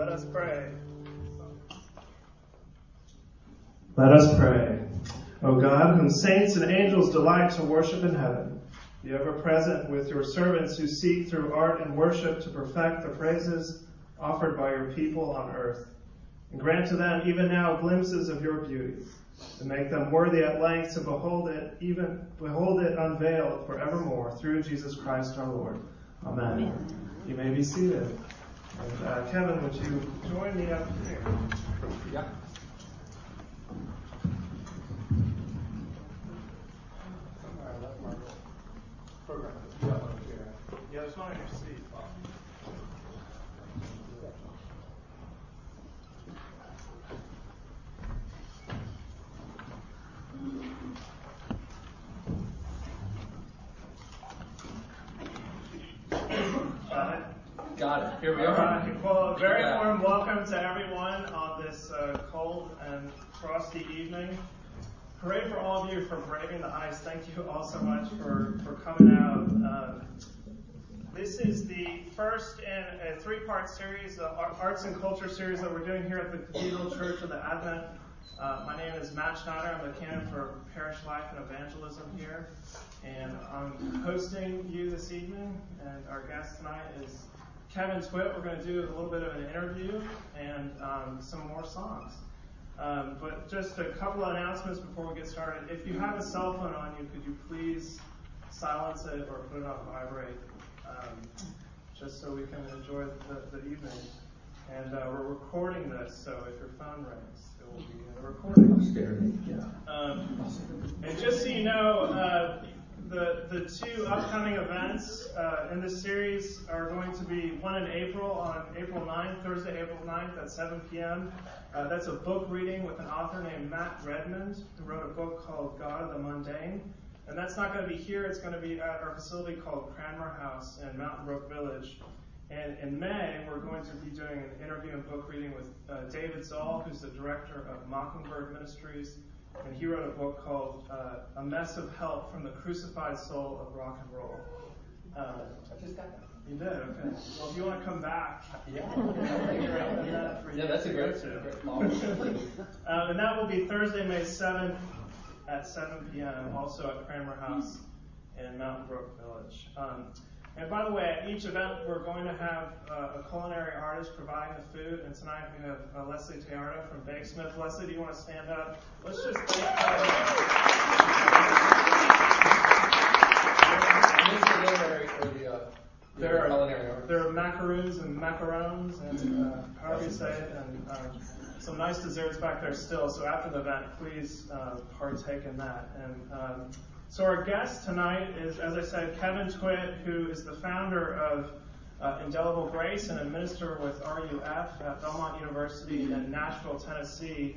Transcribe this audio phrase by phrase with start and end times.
[0.00, 0.64] Let us pray.
[3.96, 4.78] Let us pray.
[5.42, 8.62] O God, whom saints and angels delight to worship in heaven,
[9.04, 13.10] be ever present with your servants who seek through art and worship to perfect the
[13.10, 13.82] praises
[14.18, 15.88] offered by your people on earth.
[16.50, 19.02] And grant to them even now glimpses of your beauty,
[19.58, 24.62] to make them worthy at length to behold it, even behold it unveiled forevermore through
[24.62, 25.78] Jesus Christ our Lord.
[26.24, 26.52] Amen.
[26.52, 27.10] Amen.
[27.28, 28.18] You may be seated.
[28.80, 31.22] And uh, Kevin, would you join me up here?
[32.12, 32.24] Yeah.
[40.92, 41.80] Yeah, just one on your seat.
[57.80, 58.20] Got it.
[58.20, 58.54] Here we are.
[58.54, 59.02] Right.
[59.02, 64.38] Well, a very warm welcome to everyone on this uh, cold and frosty evening.
[65.20, 67.00] Hooray for all of you for braving the ice.
[67.00, 69.48] Thank you all so much for, for coming out.
[69.48, 70.02] Um,
[71.12, 75.84] this is the first in a three-part series, the arts and culture series that we're
[75.84, 77.86] doing here at the Cathedral Church of the Advent.
[78.38, 79.80] Uh, my name is Matt Schneider.
[79.82, 82.50] I'm the canon for Parish Life and Evangelism here,
[83.02, 85.60] and I'm hosting you this evening.
[85.84, 87.24] And our guest tonight is
[87.72, 88.32] Kevin Twit.
[88.34, 90.00] We're going to do a little bit of an interview
[90.36, 92.12] and um, some more songs.
[92.78, 95.70] Um, but just a couple of announcements before we get started.
[95.70, 98.00] If you have a cell phone on you, could you please
[98.50, 100.36] silence it or put it on vibrate,
[100.88, 101.20] um,
[101.98, 103.92] just so we can enjoy the, the evening.
[104.74, 108.26] And uh, we're recording this, so if your phone rings, it will be in the
[108.26, 108.92] recording.
[108.92, 109.32] Scared.
[109.46, 109.92] Yeah.
[109.92, 110.40] Um,
[111.02, 112.64] and just so you know, uh,
[113.10, 117.90] the, the two upcoming events uh, in this series are going to be one in
[117.90, 121.32] April on April 9th, Thursday, April 9th at 7 p.m.
[121.74, 125.44] Uh, that's a book reading with an author named Matt Redmond, who wrote a book
[125.44, 126.80] called God of the Mundane.
[127.26, 129.92] And that's not going to be here, it's going to be at our facility called
[129.96, 131.98] Cranmer House in Mountain Brook Village.
[132.48, 136.02] And in May, we're going to be doing an interview and book reading with uh,
[136.12, 139.16] David Zahl, who's the director of Mockingbird Ministries
[139.66, 143.66] and he wrote a book called uh, A Mess of Help from the Crucified Soul
[143.66, 144.40] of Rock and Roll.
[145.16, 146.26] Uh, I just got that.
[146.48, 147.16] You did, okay.
[147.38, 148.44] Well, if you want to come back,
[148.74, 148.80] yeah,
[150.56, 151.64] yeah, that's a great, great
[152.88, 154.76] uh, and that will be Thursday, May 7th
[155.48, 156.56] at 7 p.m.
[156.56, 157.78] Also at Cranmer House
[158.38, 159.68] in Mountain Brook Village.
[159.76, 160.06] Um,
[160.56, 164.12] and by the way, at each event, we're going to have uh, a culinary artist
[164.16, 165.00] providing the food.
[165.06, 167.56] And tonight we have uh, Leslie Tearda from Bakesmith.
[167.58, 168.82] Leslie, do you want to stand up?
[169.04, 170.80] Let's just thank
[176.20, 181.20] there are, there are macaroons and macarons and uh, however you say it, and um,
[181.58, 183.08] some nice desserts back there still.
[183.08, 185.88] So after the event, please uh, partake in that.
[186.02, 186.70] And um,
[187.10, 191.50] so our guest tonight is, as I said, Kevin Twit, who is the founder of
[192.00, 197.56] uh, Indelible Grace and a minister with RUF at Belmont University in Nashville, Tennessee.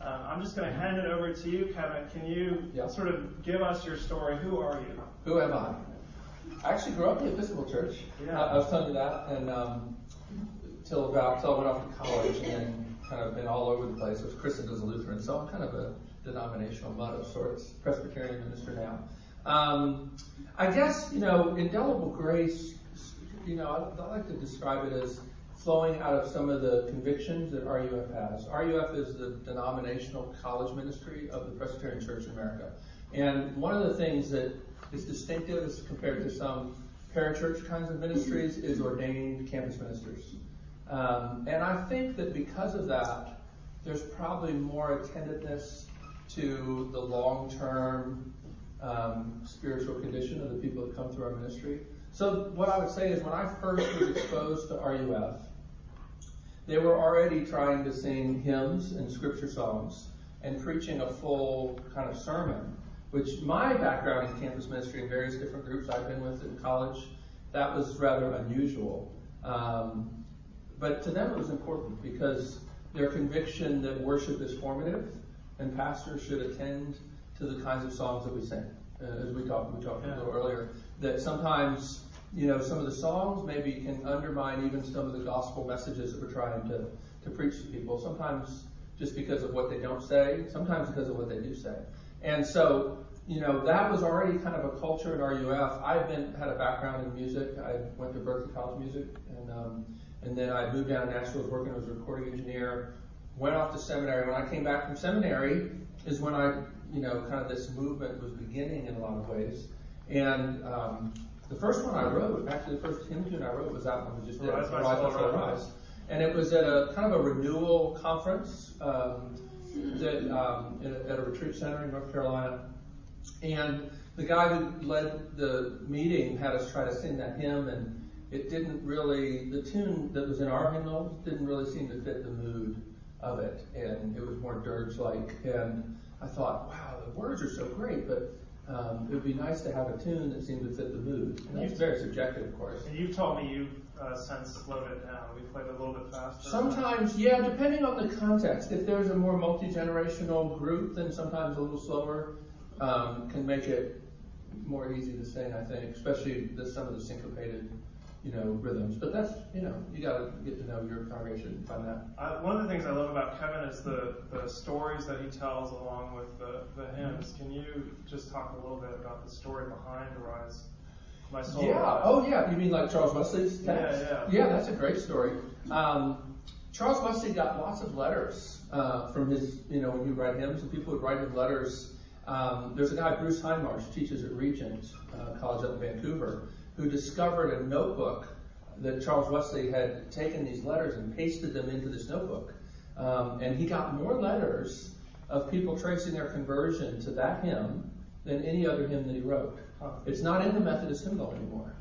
[0.00, 2.08] Uh, I'm just going to hand it over to you, Kevin.
[2.10, 4.36] Can you sort of give us your story?
[4.38, 5.02] Who are you?
[5.24, 5.74] Who am I?
[6.64, 7.96] I actually grew up in the Episcopal Church.
[8.24, 8.40] Yeah.
[8.40, 9.96] I, I was telling you that, and um,
[10.84, 13.86] till about till I went off to college, and then kind of been all over
[13.86, 14.20] the place.
[14.20, 15.92] I was christened as a Lutheran, so I'm kind of a
[16.24, 18.98] denominational mud of sorts, Presbyterian minister now.
[19.44, 20.16] Um,
[20.56, 22.74] I guess, you know, indelible grace,
[23.46, 25.20] you know, I, I like to describe it as
[25.56, 28.46] flowing out of some of the convictions that RUF has.
[28.46, 32.72] RUF is the denominational college ministry of the Presbyterian Church in America.
[33.14, 34.54] And one of the things that
[34.92, 36.74] is distinctive as compared to some
[37.14, 40.36] parachurch kinds of ministries is ordained campus ministers.
[40.88, 43.40] Um, and I think that because of that,
[43.84, 45.86] there's probably more attentiveness
[46.30, 48.32] to the long-term
[48.82, 51.80] um, spiritual condition of the people that come through our ministry.
[52.10, 55.36] So what I would say is when I first was exposed to RUF,
[56.66, 60.08] they were already trying to sing hymns and scripture songs
[60.42, 62.76] and preaching a full kind of sermon,
[63.10, 67.08] which my background in campus ministry in various different groups I've been with in college,
[67.52, 69.12] that was rather unusual.
[69.44, 70.24] Um,
[70.78, 72.60] but to them it was important because
[72.94, 75.08] their conviction that worship is formative
[75.62, 76.98] and pastors should attend
[77.38, 78.64] to the kinds of songs that we sing.
[79.02, 80.14] Uh, as we talked, we talked yeah.
[80.14, 80.70] a little earlier,
[81.00, 82.04] that sometimes,
[82.34, 86.12] you know, some of the songs maybe can undermine even some of the gospel messages
[86.12, 86.86] that we're trying to,
[87.24, 87.98] to preach to people.
[88.00, 88.64] Sometimes
[88.98, 91.76] just because of what they don't say, sometimes because of what they do say.
[92.22, 92.98] And so
[93.28, 95.80] you know, that was already kind of a culture at RUF.
[95.84, 97.56] I've been had a background in music.
[97.58, 99.84] I went to Berklee College of Music, and um,
[100.22, 102.94] and then I moved down to Nashville, was working as a recording engineer.
[103.36, 104.30] Went off to seminary.
[104.30, 105.70] When I came back from seminary,
[106.06, 106.62] is when I,
[106.92, 109.68] you know, kind of this movement was beginning in a lot of ways.
[110.08, 111.14] And um,
[111.48, 114.20] the first one I wrote, actually the first hymn tune I wrote was that one
[114.20, 115.34] we just did, Rise, Rise, Soul, Rise.
[115.34, 115.70] Rise.
[116.08, 119.36] And it was at a kind of a renewal conference um,
[119.96, 122.68] that um, at, at a retreat center in North Carolina.
[123.42, 128.10] And the guy who led the meeting had us try to sing that hymn, and
[128.30, 132.24] it didn't really, the tune that was in our hymnal didn't really seem to fit
[132.24, 132.82] the mood
[133.22, 135.30] of it, and it was more dirge-like.
[135.44, 138.34] And I thought, wow, the words are so great, but
[138.68, 141.40] um, it would be nice to have a tune that seemed to fit the mood.
[141.48, 142.86] And that's very subjective, of course.
[142.86, 143.70] And you've told me you've
[144.00, 145.28] uh, since slowed it down.
[145.34, 146.48] We played a little bit faster.
[146.48, 148.72] Sometimes, yeah, depending on the context.
[148.72, 152.36] If there's a more multi-generational group, then sometimes a little slower
[152.80, 154.00] um, can make it
[154.66, 155.52] more easy to sing.
[155.52, 157.70] I think, especially the, some of the syncopated,
[158.24, 158.96] you know, rhythms.
[158.96, 162.06] But that's, you know, you got to get to know your congregation and find that.
[162.18, 165.26] I, one of the things I love about Kevin is the, the stories that he
[165.28, 167.34] tells along with the, the hymns.
[167.36, 170.64] Can you just talk a little bit about the story behind Rise,
[171.32, 171.64] My Soul?
[171.64, 171.80] Yeah.
[171.80, 172.00] Rise?
[172.04, 172.50] Oh, yeah.
[172.50, 174.02] You mean like Charles Wesley's text?
[174.02, 175.32] Yeah, Yeah, Yeah, that's a great story.
[175.70, 176.36] Um,
[176.72, 180.62] Charles Wesley got lots of letters uh, from his, you know, when you write hymns,
[180.62, 181.94] and people would write him letters.
[182.26, 186.88] Um, there's a guy, Bruce Hindmarsh, teaches at Regent uh, College up in Vancouver, who
[186.88, 188.28] discovered a notebook
[188.78, 192.54] that Charles Wesley had taken these letters and pasted them into this notebook.
[192.96, 194.94] Um, and he got more letters
[195.28, 197.90] of people tracing their conversion to that hymn
[198.24, 199.58] than any other hymn that he wrote.
[200.06, 201.74] It's not in the Methodist hymnal anymore.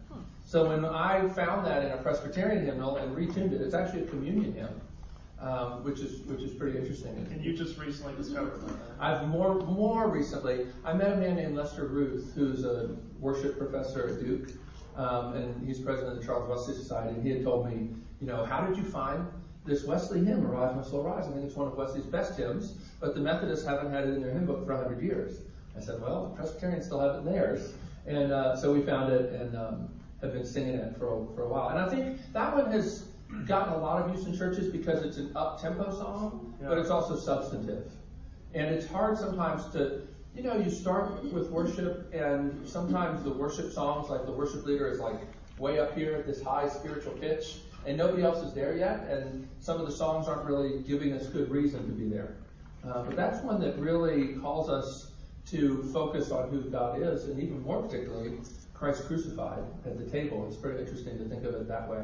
[0.44, 4.08] So when I found that in a Presbyterian hymnal and retuned it, it's actually a
[4.08, 4.82] communion hymn,
[5.40, 7.16] um, which is which is pretty interesting.
[7.32, 8.76] And you just recently discovered that.
[9.00, 10.66] I've more more recently.
[10.84, 14.50] I met a man named Lester Ruth, who's a worship professor at Duke,
[14.96, 17.16] um, and he's president of the Charles Wesley Society.
[17.16, 17.90] And he had told me,
[18.20, 19.26] you know, how did you find
[19.66, 21.28] this Wesley hymn, "Arise, My Soul, Rise"?
[21.28, 24.22] I think it's one of Wesley's best hymns, but the Methodists haven't had it in
[24.22, 25.42] their hymn book for hundred years.
[25.78, 27.74] I said, well, the Presbyterians still have it in theirs,
[28.06, 29.90] and uh, so we found it and um,
[30.22, 31.70] have been singing it for a, for a while.
[31.70, 33.06] And I think that one has
[33.48, 36.90] gotten a lot of use in churches because it's an up tempo song, but it's
[36.90, 37.90] also substantive.
[38.54, 40.02] And it's hard sometimes to,
[40.36, 44.88] you know, you start with worship, and sometimes the worship songs, like the worship leader
[44.88, 45.20] is like
[45.58, 49.48] way up here at this high spiritual pitch, and nobody else is there yet, and
[49.60, 52.36] some of the songs aren't really giving us good reason to be there.
[52.84, 55.12] Uh, but that's one that really calls us
[55.48, 58.38] to focus on who God is, and even more particularly,
[58.74, 60.48] Christ crucified at the table.
[60.48, 62.04] It's pretty interesting to think of it that way.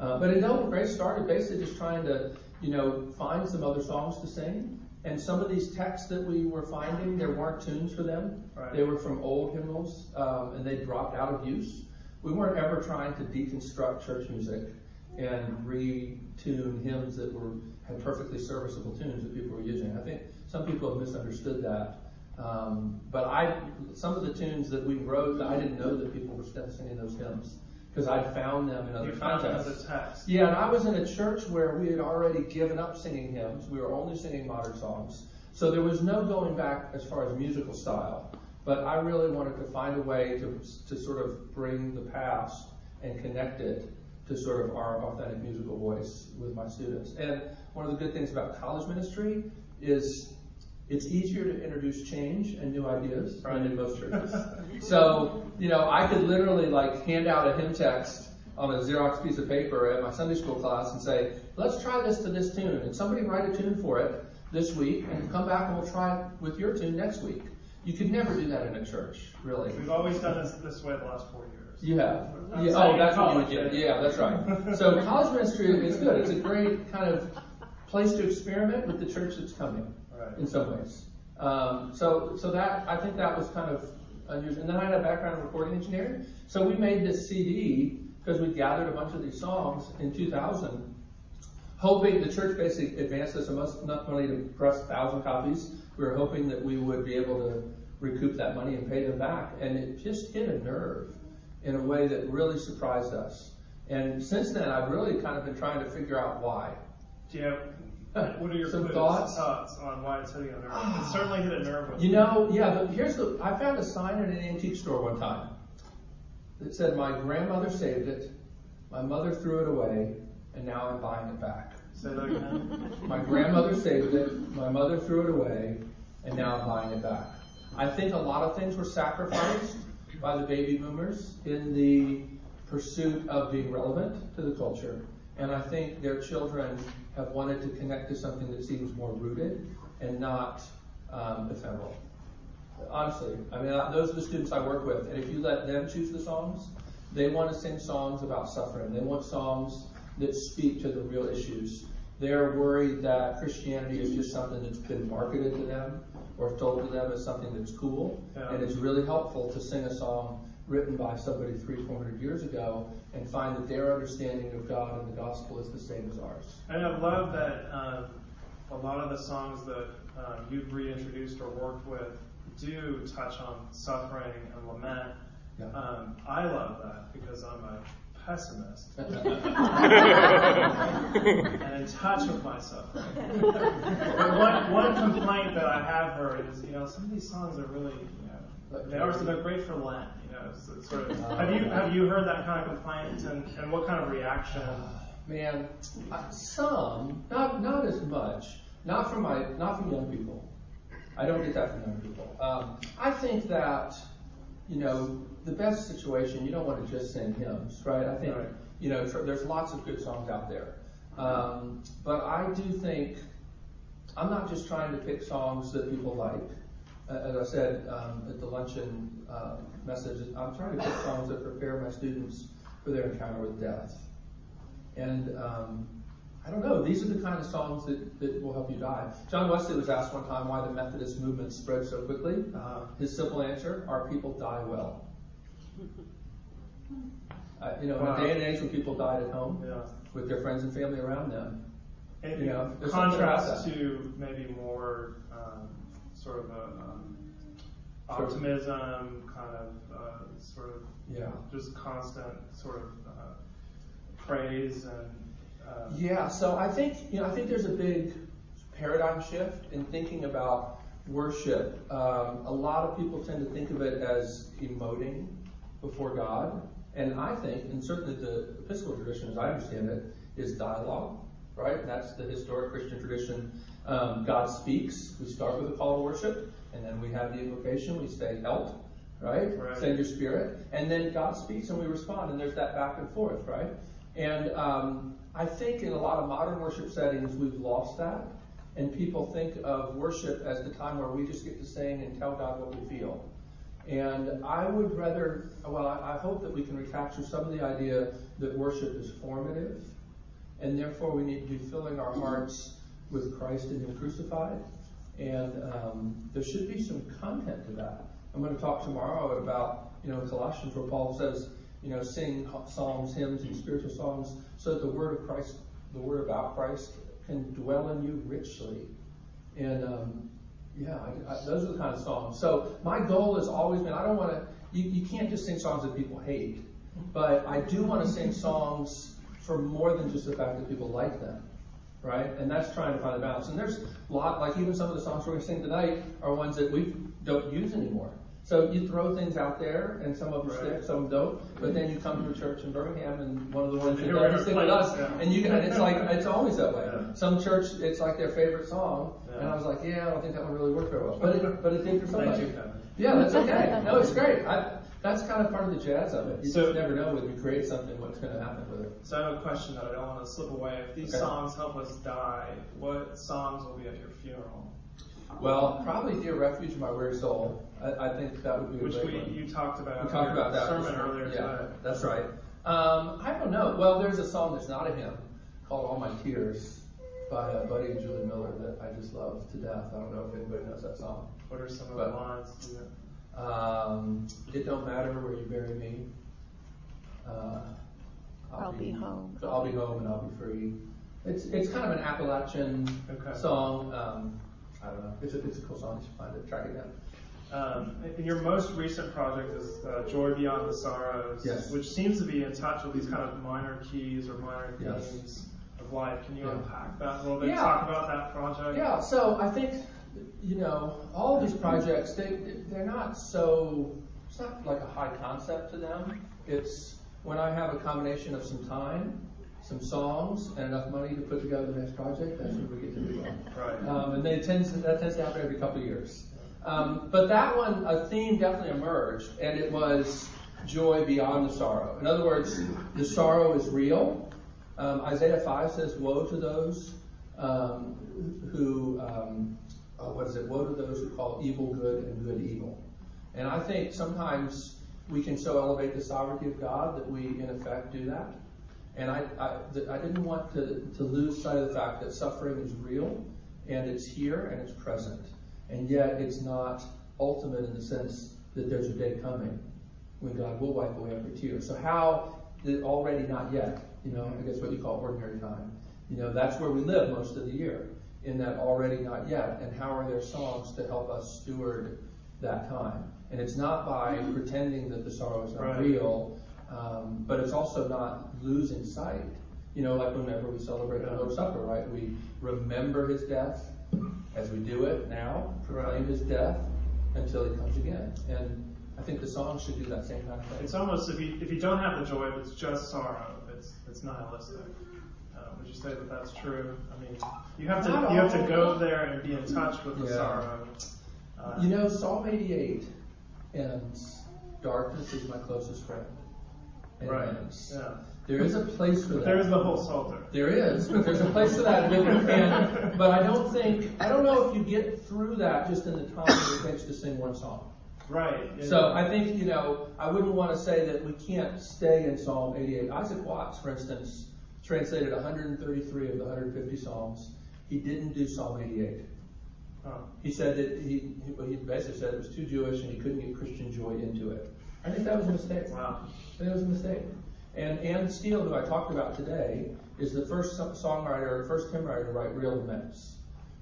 [0.00, 2.32] Uh, but Indelible Grace started basically just trying to,
[2.62, 4.80] you know, find some other songs to sing.
[5.04, 8.42] And some of these texts that we were finding, there weren't tunes for them.
[8.54, 8.72] Right.
[8.72, 11.82] They were from old hymnals, um, and they dropped out of use.
[12.22, 14.70] We weren't ever trying to deconstruct church music
[15.18, 17.52] and retune hymns that were
[17.86, 19.94] had perfectly serviceable tunes that people were using.
[19.96, 21.98] I think some people have misunderstood that.
[22.38, 23.60] Um, but I,
[23.92, 26.96] some of the tunes that we wrote, I didn't know that people were still singing
[26.96, 27.58] those hymns
[27.94, 29.68] because I found them in other You contexts.
[29.68, 30.28] as a text.
[30.28, 33.68] Yeah, and I was in a church where we had already given up singing hymns.
[33.70, 35.26] We were only singing modern songs.
[35.52, 38.32] So there was no going back as far as musical style.
[38.64, 42.68] But I really wanted to find a way to, to sort of bring the past
[43.02, 43.92] and connect it
[44.26, 47.14] to sort of our authentic musical voice with my students.
[47.16, 47.42] And
[47.74, 49.44] one of the good things about college ministry
[49.82, 50.32] is
[50.88, 54.34] it's easier to introduce change and new ideas than in most churches.
[54.86, 59.22] so, you know, I could literally like hand out a hymn text on a Xerox
[59.22, 62.54] piece of paper at my Sunday school class and say, let's try this to this
[62.54, 62.82] tune.
[62.82, 66.20] And somebody write a tune for it this week and come back and we'll try
[66.20, 67.42] it with your tune next week.
[67.84, 69.72] You could never do that in a church, really.
[69.72, 71.82] We've always done this this way the last four years.
[71.82, 72.30] You have.
[72.62, 73.74] Yeah, oh, that's what you college, would get.
[73.74, 73.96] yeah.
[73.96, 74.76] Yeah, that's right.
[74.76, 76.20] So college ministry is good.
[76.20, 77.36] It's a great kind of
[77.88, 80.03] place to experiment with the church that's coming Right.
[80.38, 81.06] In some ways.
[81.38, 83.88] Um, so, so that I think that was kind of
[84.28, 84.62] unusual.
[84.62, 88.40] And then I had a background in recording engineering, so we made this CD because
[88.40, 90.94] we gathered a bunch of these songs in 2000,
[91.76, 95.72] hoping the church basically advanced us enough money to press thousand copies.
[95.96, 97.62] We were hoping that we would be able to
[98.00, 101.14] recoup that money and pay them back, and it just hit a nerve
[101.64, 103.52] in a way that really surprised us.
[103.88, 106.70] And since then, I've really kind of been trying to figure out why.
[107.30, 107.38] Do
[108.38, 109.34] what are your Some thoughts?
[109.36, 110.72] thoughts on why it's hitting a nerve?
[110.72, 112.14] it certainly hit a nerve with You me.
[112.14, 115.48] know, yeah, but here's the, I found a sign in an antique store one time
[116.60, 118.30] that said, my grandmother saved it,
[118.90, 120.14] my mother threw it away,
[120.54, 121.72] and now I'm buying it back.
[121.92, 122.96] Say that again.
[123.02, 125.76] My grandmother saved it, my mother threw it away,
[126.24, 127.26] and now I'm buying it back.
[127.76, 129.76] I think a lot of things were sacrificed
[130.20, 132.22] by the baby boomers in the
[132.68, 135.04] pursuit of being relevant to the culture.
[135.38, 136.76] And I think their children
[137.16, 140.62] have wanted to connect to something that seems more rooted and not
[141.10, 141.96] um, ephemeral.
[142.90, 145.88] Honestly, I mean, those are the students I work with, and if you let them
[145.88, 146.66] choose the songs,
[147.12, 148.92] they want to sing songs about suffering.
[148.92, 149.84] They want songs
[150.18, 151.84] that speak to the real issues.
[152.18, 156.02] They're worried that Christianity is just something that's been marketed to them
[156.38, 158.22] or told to them as something that's cool.
[158.36, 158.52] Yeah.
[158.52, 162.42] And it's really helpful to sing a song written by somebody three, four hundred years
[162.42, 166.18] ago and find that their understanding of God and the gospel is the same as
[166.18, 166.56] ours.
[166.68, 168.06] And I love that um,
[168.70, 172.08] a lot of the songs that um, you've reintroduced or worked with
[172.58, 175.14] do touch on suffering and lament.
[175.58, 175.66] Yeah.
[175.66, 177.78] Um, I love that because I'm a
[178.26, 179.16] pessimist and
[181.82, 183.04] in touch with my suffering.
[183.40, 187.66] one, one complaint that I have heard is, you know, some of these songs are
[187.66, 190.08] really, you know, they are they're great for Lent.
[190.34, 191.38] Know, sort of.
[191.38, 194.62] Have you have you heard that kind of complaint and, and what kind of reaction?
[195.28, 195.68] Man,
[196.12, 200.46] uh, some, not not as much, not from my, not from young people.
[201.16, 202.36] I don't get that from young people.
[202.40, 203.94] Um, I think that,
[204.68, 208.06] you know, the best situation, you don't want to just sing hymns, right?
[208.06, 208.48] I think, Right.
[208.80, 210.74] you know, tr- there's lots of good songs out there.
[211.16, 213.18] Um, but I do think,
[214.16, 216.50] I'm not just trying to pick songs that people like.
[217.08, 221.42] As I said um, at the luncheon uh, message, I'm trying to pick songs that
[221.42, 222.44] prepare my students
[222.82, 223.94] for their encounter with death.
[224.96, 225.86] And um,
[226.46, 229.10] I don't know, these are the kind of songs that, that will help you die.
[229.30, 232.44] John Wesley was asked one time why the Methodist movement spread so quickly.
[232.54, 235.06] Uh, His simple answer, our people die well.
[237.60, 239.80] Uh, you know, in a day and age when people died at home yeah.
[240.12, 241.64] with their friends and family around them.
[242.22, 245.68] In You know, there's something about contrast to maybe more um,
[246.24, 247.16] sort of a um,
[248.08, 250.82] optimism, kind of uh, sort of
[251.14, 251.30] Yeah.
[251.52, 253.34] just constant sort of uh,
[254.16, 255.10] praise and
[255.68, 258.14] uh, Yeah, so I think you know I think there's a big
[258.72, 261.78] paradigm shift in thinking about worship.
[261.92, 265.26] Um, a lot of people tend to think of it as emoting
[265.82, 270.02] before God, and I think, and certainly the Episcopal tradition, as I understand it,
[270.38, 271.18] is dialogue.
[271.56, 273.52] Right, that's the historic Christian tradition.
[273.86, 275.14] Um, God speaks.
[275.20, 278.00] We start with a call to worship, and then we have the invocation.
[278.00, 278.80] We say, "Help."
[279.20, 279.56] Right?
[279.58, 279.78] Right.
[279.78, 283.08] Send your spirit, and then God speaks, and we respond, and there's that back and
[283.10, 283.68] forth, right?
[284.16, 288.22] And um, I think in a lot of modern worship settings, we've lost that.
[288.76, 292.18] And people think of worship as the time where we just get to sing and
[292.18, 293.24] tell God what we feel.
[293.88, 297.62] And I would rather, well, I I hope that we can recapture some of the
[297.62, 299.84] idea that worship is formative,
[300.60, 302.80] and therefore we need to be filling our hearts
[303.14, 304.58] with Christ and Him crucified.
[305.18, 308.04] And um, there should be some content to that.
[308.34, 311.48] I'm going to talk tomorrow about, you know, Colossians where Paul says,
[311.82, 315.56] you know, sing psalms, hymns, and spiritual songs so that the word of Christ,
[315.92, 316.92] the word about Christ,
[317.26, 318.88] can dwell in you richly.
[319.56, 320.30] And um,
[320.76, 322.38] yeah, I, I, those are the kind of songs.
[322.38, 324.46] So my goal has always been I don't want to.
[324.72, 326.60] You, you can't just sing songs that people hate,
[327.12, 330.88] but I do want to sing songs for more than just the fact that people
[330.88, 331.42] like them,
[332.04, 332.30] right?
[332.38, 333.48] And that's trying to find a balance.
[333.48, 336.02] And there's a lot, like even some of the songs we're going to sing tonight
[336.22, 336.94] are ones that we
[337.24, 338.10] don't use anymore.
[338.44, 340.74] So you throw things out there, and some of them Right.
[340.74, 341.40] stick, some don't.
[341.58, 344.12] But then you come to a church in Birmingham, and one of the ones that
[344.12, 345.08] doesn't stick with us, yeah.
[345.18, 346.84] and you and it's like it's always that way.
[346.84, 347.14] Yeah.
[347.14, 350.34] Some church, it's like their favorite song, and I was like, yeah, I don't think
[350.34, 351.18] that one really worked very well.
[351.18, 352.44] But it, but it did for somebody.
[352.44, 352.62] Thank you,
[352.98, 353.80] Yeah, that's okay.
[353.82, 354.44] No, it's great.
[354.44, 354.73] I,
[355.04, 356.42] that's kind of part of the jazz of it.
[356.42, 358.92] You So- just never know when you create something what's going to happen with it.
[359.02, 360.82] So I have a question that I don't want to slip away.
[360.88, 361.18] If these Okay.
[361.20, 362.48] songs help us die,
[362.80, 364.72] what songs will be at your funeral?
[365.42, 368.82] Well, probably "Dear Refuge of My Weary Soul." I, I think that would be a
[368.82, 369.34] Which we one.
[369.34, 370.04] you talked about.
[370.06, 370.68] We talked about that.
[370.68, 371.66] sermon earlier yeah, today.
[371.82, 372.24] That's right.
[372.64, 373.76] Um, I don't know.
[373.78, 375.18] Well, there's a song that's not a hymn
[375.68, 376.80] called "All My Tears"
[377.30, 379.84] by uh, Buddy and Julie Miller that I just love to death.
[379.92, 381.28] I don't know if anybody knows that song.
[381.50, 382.78] What are some of But- the lines?
[383.36, 383.46] To it?
[383.46, 386.06] Um, it don't matter where you bury me.
[387.28, 387.60] Uh,
[388.52, 389.36] I'll be home.
[389.40, 390.74] So I'll be home and I'll be free.
[391.24, 393.38] It's it's kind of an Appalachian Okay.
[393.38, 393.92] song.
[393.94, 394.38] Um,
[394.82, 395.12] I don't know.
[395.22, 395.98] It's a it's a cool song.
[396.00, 396.48] You should find it.
[396.48, 396.90] Track it down.
[397.52, 401.70] Um, and your most recent project is uh, Joy Beyond the Sorrows, Yes.
[401.70, 405.08] which seems to be in touch with these kind of minor keys or minor Yes.
[405.10, 405.46] themes
[405.78, 406.24] of life.
[406.26, 406.52] Can you Yeah.
[406.52, 407.50] unpack that a little bit?
[407.50, 407.56] Yeah.
[407.56, 408.76] Talk about that project.
[408.76, 408.98] Yeah.
[409.00, 409.72] So I think
[410.44, 412.38] you know all these projects they
[412.70, 413.96] they're not so
[414.28, 416.26] it's not like a high concept to them.
[416.46, 419.20] It's when I have a combination of some time,
[419.62, 422.38] some songs, and enough money to put together the next project.
[422.38, 423.24] That's what we get to do.
[423.56, 423.88] Right.
[423.88, 426.26] Um, and they tends to, that tends to happen every couple of years.
[426.64, 430.28] Um, but that one, a theme definitely emerged, and it was
[430.66, 431.96] joy beyond the sorrow.
[432.00, 432.60] In other words,
[432.96, 434.32] the sorrow is real.
[434.78, 436.94] Um, Isaiah 5 says, Woe to those
[437.38, 437.96] um,
[438.52, 439.58] who, um,
[440.04, 440.46] oh, what is it?
[440.46, 442.82] Woe to those who call evil good and good evil.
[443.34, 444.76] And I think sometimes
[445.08, 448.34] we can so elevate the sovereignty of God that we, in effect, do that.
[448.96, 449.58] And I, I,
[449.90, 453.24] I didn't want to, to lose sight of the fact that suffering is real
[453.68, 455.20] and it's here and it's present.
[455.68, 456.84] And yet it's not
[457.18, 459.58] ultimate in the sense that there's a day coming
[460.20, 461.60] when God will wipe away every tear.
[461.60, 462.40] So how
[462.82, 465.72] already not yet, you know, I guess what you call ordinary time.
[466.08, 467.88] You know, that's where we live most of the year,
[468.24, 469.60] in that already not yet.
[469.62, 471.98] And how are there songs to help us steward
[472.40, 473.04] that time?
[473.30, 475.80] And it's not by pretending that the sorrow is not Right.
[475.80, 476.38] real,
[476.70, 479.24] um, but it's also not losing sight.
[479.74, 481.88] You know, like whenever we celebrate the Lord's Supper, right?
[481.90, 483.72] We remember his death
[484.36, 486.06] as we do it now, proclaim Right.
[486.06, 486.58] his death
[487.14, 488.12] until he comes again.
[488.28, 490.58] And I think the song should do that same kind of thing.
[490.62, 493.74] It's almost if you if you don't have the joy, if it's just sorrow, it's
[493.88, 494.60] it's nihilistic.
[495.64, 496.76] Would you say that that's true?
[496.94, 497.16] I mean,
[497.58, 498.46] you have to Not you have to all.
[498.48, 500.12] go there and be in touch with the Yeah.
[500.12, 500.68] sorrow.
[501.42, 502.86] Uh, You know, Psalm 88
[503.54, 504.20] ends,
[504.62, 506.04] darkness is my closest friend.
[507.00, 507.28] It right?
[507.30, 507.72] ends.
[507.74, 507.92] Yeah.
[508.26, 509.24] There is a place for But that.
[509.24, 510.18] there's the whole psalter.
[510.32, 511.88] There is, but there's a place for that.
[511.88, 515.86] But, and, but I don't think, I don't know if you get through that just
[515.86, 517.70] in the time that it takes to sing one song.
[518.10, 518.50] Right.
[518.52, 522.04] And- So I think, you know, I wouldn't want to say that we can't stay
[522.04, 522.90] in Psalm 88.
[522.90, 524.26] Isaac Watts, for instance,
[524.64, 527.30] translated 133 of the 150 Psalms.
[527.68, 529.00] He didn't do Psalm 88.
[529.86, 529.90] oh,
[530.22, 533.36] He said that he, he, basically said it was too Jewish and he couldn't get
[533.36, 534.50] Christian joy into it.
[534.84, 535.68] I think that was a mistake.
[535.70, 536.06] wow.
[536.06, 537.02] I think it was a mistake.
[537.56, 541.84] And Anne Steele, who I talked about today, is the first so- songwriter, first hymn
[541.84, 543.16] writer to write real laments.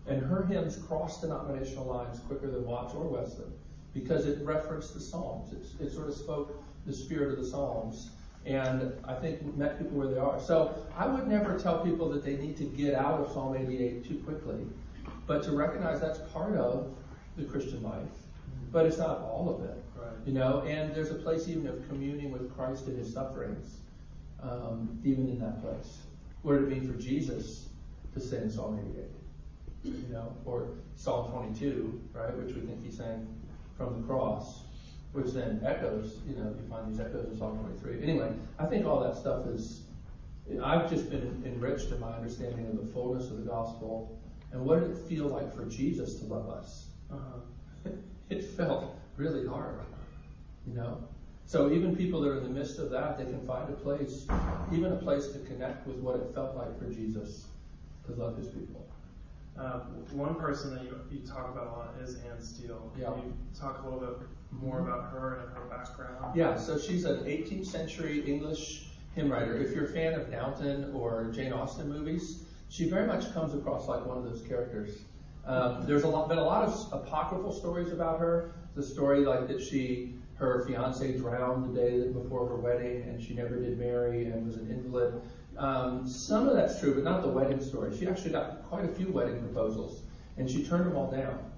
[0.07, 3.53] And her hymns cross denominational lines quicker than Watts or Wesley
[3.95, 5.53] because it referenced the Psalms.
[5.53, 8.11] It's, it sort of spoke the spirit of the Psalms.
[8.45, 10.41] And I think met people where they are.
[10.41, 14.09] So I would never tell people that they need to get out of Psalm 88
[14.09, 14.67] too quickly,
[15.27, 16.93] but to recognize that's part of
[17.37, 18.11] the Christian life,
[18.73, 19.83] but it's not all of it.
[19.97, 20.13] Right.
[20.27, 23.79] You know, and there's a place even of communing with Christ in his sufferings,
[24.43, 25.99] um, even in that place.
[26.43, 27.69] What did it mean for Jesus
[28.15, 29.05] to sing Psalm 88?
[29.85, 33.27] You know, or Psalm 22, right, which we think he sang
[33.77, 34.63] from the cross,
[35.13, 38.03] which then echoes, you know, you find these echoes in Psalm 23.
[38.03, 39.83] Anyway, I think all that stuff is,
[40.63, 44.19] I've just been enriched in my understanding of the fullness of the gospel
[44.53, 46.87] and what did it feel like for Jesus to love us?
[47.11, 47.91] Uh-huh.
[48.31, 49.81] it felt really hard,
[50.67, 51.03] you know.
[51.47, 54.27] So even people that are in the midst of that, they can find a place,
[54.73, 57.47] even a place to connect with what it felt like for Jesus
[58.07, 58.87] to love his people.
[59.59, 59.81] Uh,
[60.13, 62.91] one person that you, you talk about a lot is Anne Steele.
[62.99, 63.07] Yeah.
[63.07, 64.27] Can you talk a little bit
[64.61, 66.37] more about her and her background?
[66.37, 69.57] Yeah, so she's an 18th century English hymn writer.
[69.57, 73.89] If you're a fan of Downton or Jane Austen movies, she very much comes across
[73.89, 75.03] like one of those characters.
[75.45, 78.55] Um, there's a lot, been a lot of apocryphal stories about her.
[78.75, 83.35] The story like that she, her fiance drowned the day before her wedding, and she
[83.35, 85.21] never did marry and was an invalid.
[85.59, 87.97] Um, some of that's true, but not the wedding story.
[87.97, 90.03] She actually got quite a few wedding proposals,
[90.39, 91.52] and she turned them all down.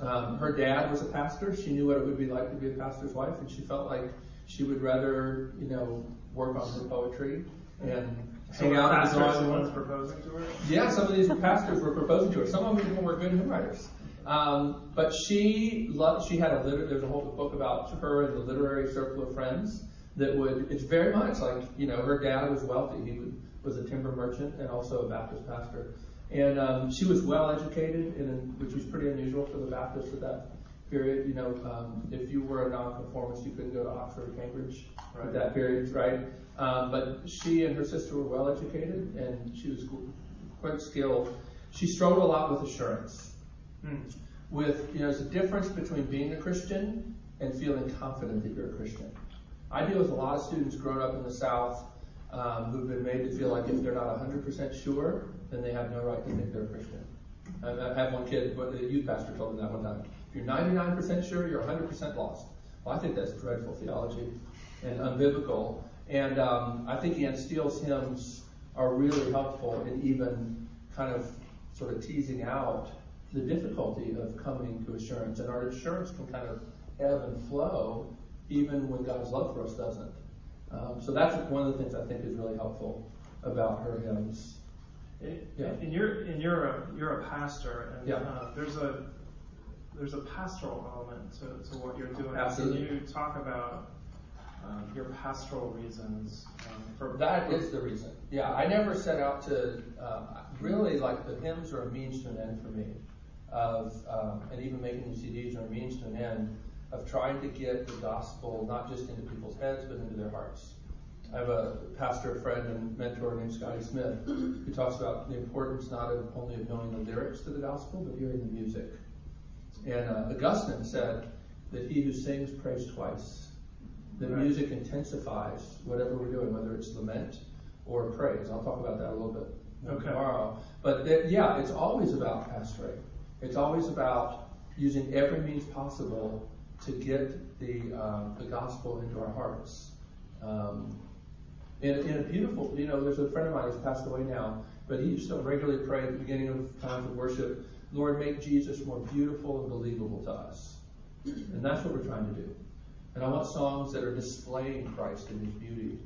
[0.00, 1.56] Um, her dad was a pastor.
[1.56, 3.90] She knew what it would be like to be a pastor's wife, and she felt
[3.90, 4.04] like
[4.46, 7.44] she would rather, you know, work on her poetry
[7.82, 8.16] and
[8.52, 10.44] So hang out in the pastors drawing the ones proposing to her?
[10.68, 12.46] Yeah, some of these pastors were proposing to her.
[12.46, 13.88] Some of them even were good hymn writers.
[14.26, 18.34] Um, but she loved, she had a liter- there's a whole book about her and
[18.34, 19.84] the literary circle of friends
[20.16, 23.10] that would, it's very much like, you know, her dad was wealthy.
[23.10, 25.94] He would, was a timber merchant and also a Baptist pastor.
[26.30, 30.46] And um, she was well educated, which was pretty unusual for the Baptists at that
[30.90, 31.26] period.
[31.26, 34.86] You know, um, if you were a nonconformist, you couldn't go to Oxford or Cambridge
[35.14, 35.26] Right.
[35.28, 36.20] at that period, right?
[36.58, 39.84] Um, but she and her sister were well educated, and she was
[40.60, 41.36] quite skilled.
[41.70, 43.34] She struggled a lot with assurance.
[43.84, 43.96] Hmm.
[44.50, 48.70] With you know, there's a difference between being a Christian and feeling confident that you're
[48.70, 49.10] a Christian.
[49.70, 51.84] I deal with a lot of students growing up in the South
[52.32, 55.90] um, who've been made to feel like if they're not 100% sure, then they have
[55.90, 57.04] no right to think they're a Christian.
[57.62, 60.04] I had one kid, the youth pastor told me that one time.
[60.30, 62.46] If you're 99% sure, you're 100% lost.
[62.84, 64.32] Well, I think that's dreadful theology
[64.82, 65.82] and unbiblical.
[66.08, 68.42] And um, I think Anne Steele's hymns
[68.76, 71.30] are really helpful in even kind of
[71.72, 72.90] sort of teasing out
[73.32, 75.38] the difficulty of coming to assurance.
[75.40, 76.60] And our assurance can kind of
[77.00, 78.14] ebb and flow
[78.48, 80.10] even when God's love for us doesn't.
[80.70, 83.10] Um, so that's one of the things I think is really helpful
[83.42, 84.57] about her hymns.
[85.20, 85.66] Yeah.
[85.66, 88.16] and you're and you're a you're a pastor, and Yeah.
[88.16, 89.06] uh, there's a
[89.94, 92.36] there's a pastoral element to, to what you're doing.
[92.36, 92.86] Absolutely.
[92.86, 93.90] Can you talk about
[94.64, 98.10] um, your pastoral reasons um, for That is the reason.
[98.30, 102.28] Yeah, I never set out to uh, really like the hymns are a means to
[102.28, 102.94] an end for me,
[103.50, 106.56] of um, and even making the CDs are a means to an end
[106.92, 110.74] of trying to get the gospel not just into people's heads but into their hearts.
[111.32, 115.90] I have a pastor friend and mentor named Scotty Smith who talks about the importance
[115.90, 118.86] not of only of knowing the lyrics to the gospel but hearing the music.
[119.86, 121.26] And uh, Augustine said
[121.70, 123.48] that he who sings prays twice.
[124.18, 124.42] That Right.
[124.42, 127.40] music intensifies whatever we're doing, whether it's lament
[127.86, 128.50] or praise.
[128.50, 129.46] I'll talk about that a little bit
[129.86, 130.08] Okay.
[130.08, 130.50] tomorrow.
[130.82, 132.96] But that, yeah, it's always about pastoring.
[133.42, 134.32] It's always about
[134.76, 136.34] using every means possible
[136.80, 139.90] to get the um, the gospel into our hearts.
[140.40, 140.88] Um,
[141.82, 144.64] in, in a beautiful, you know, there's a friend of mine who's passed away now,
[144.88, 148.40] but he used to regularly pray at the beginning of times of worship, Lord, make
[148.40, 150.76] Jesus more beautiful and believable to us.
[151.24, 152.54] And that's what we're trying to do.
[153.14, 155.98] And I want songs that are displaying Christ in his beauty.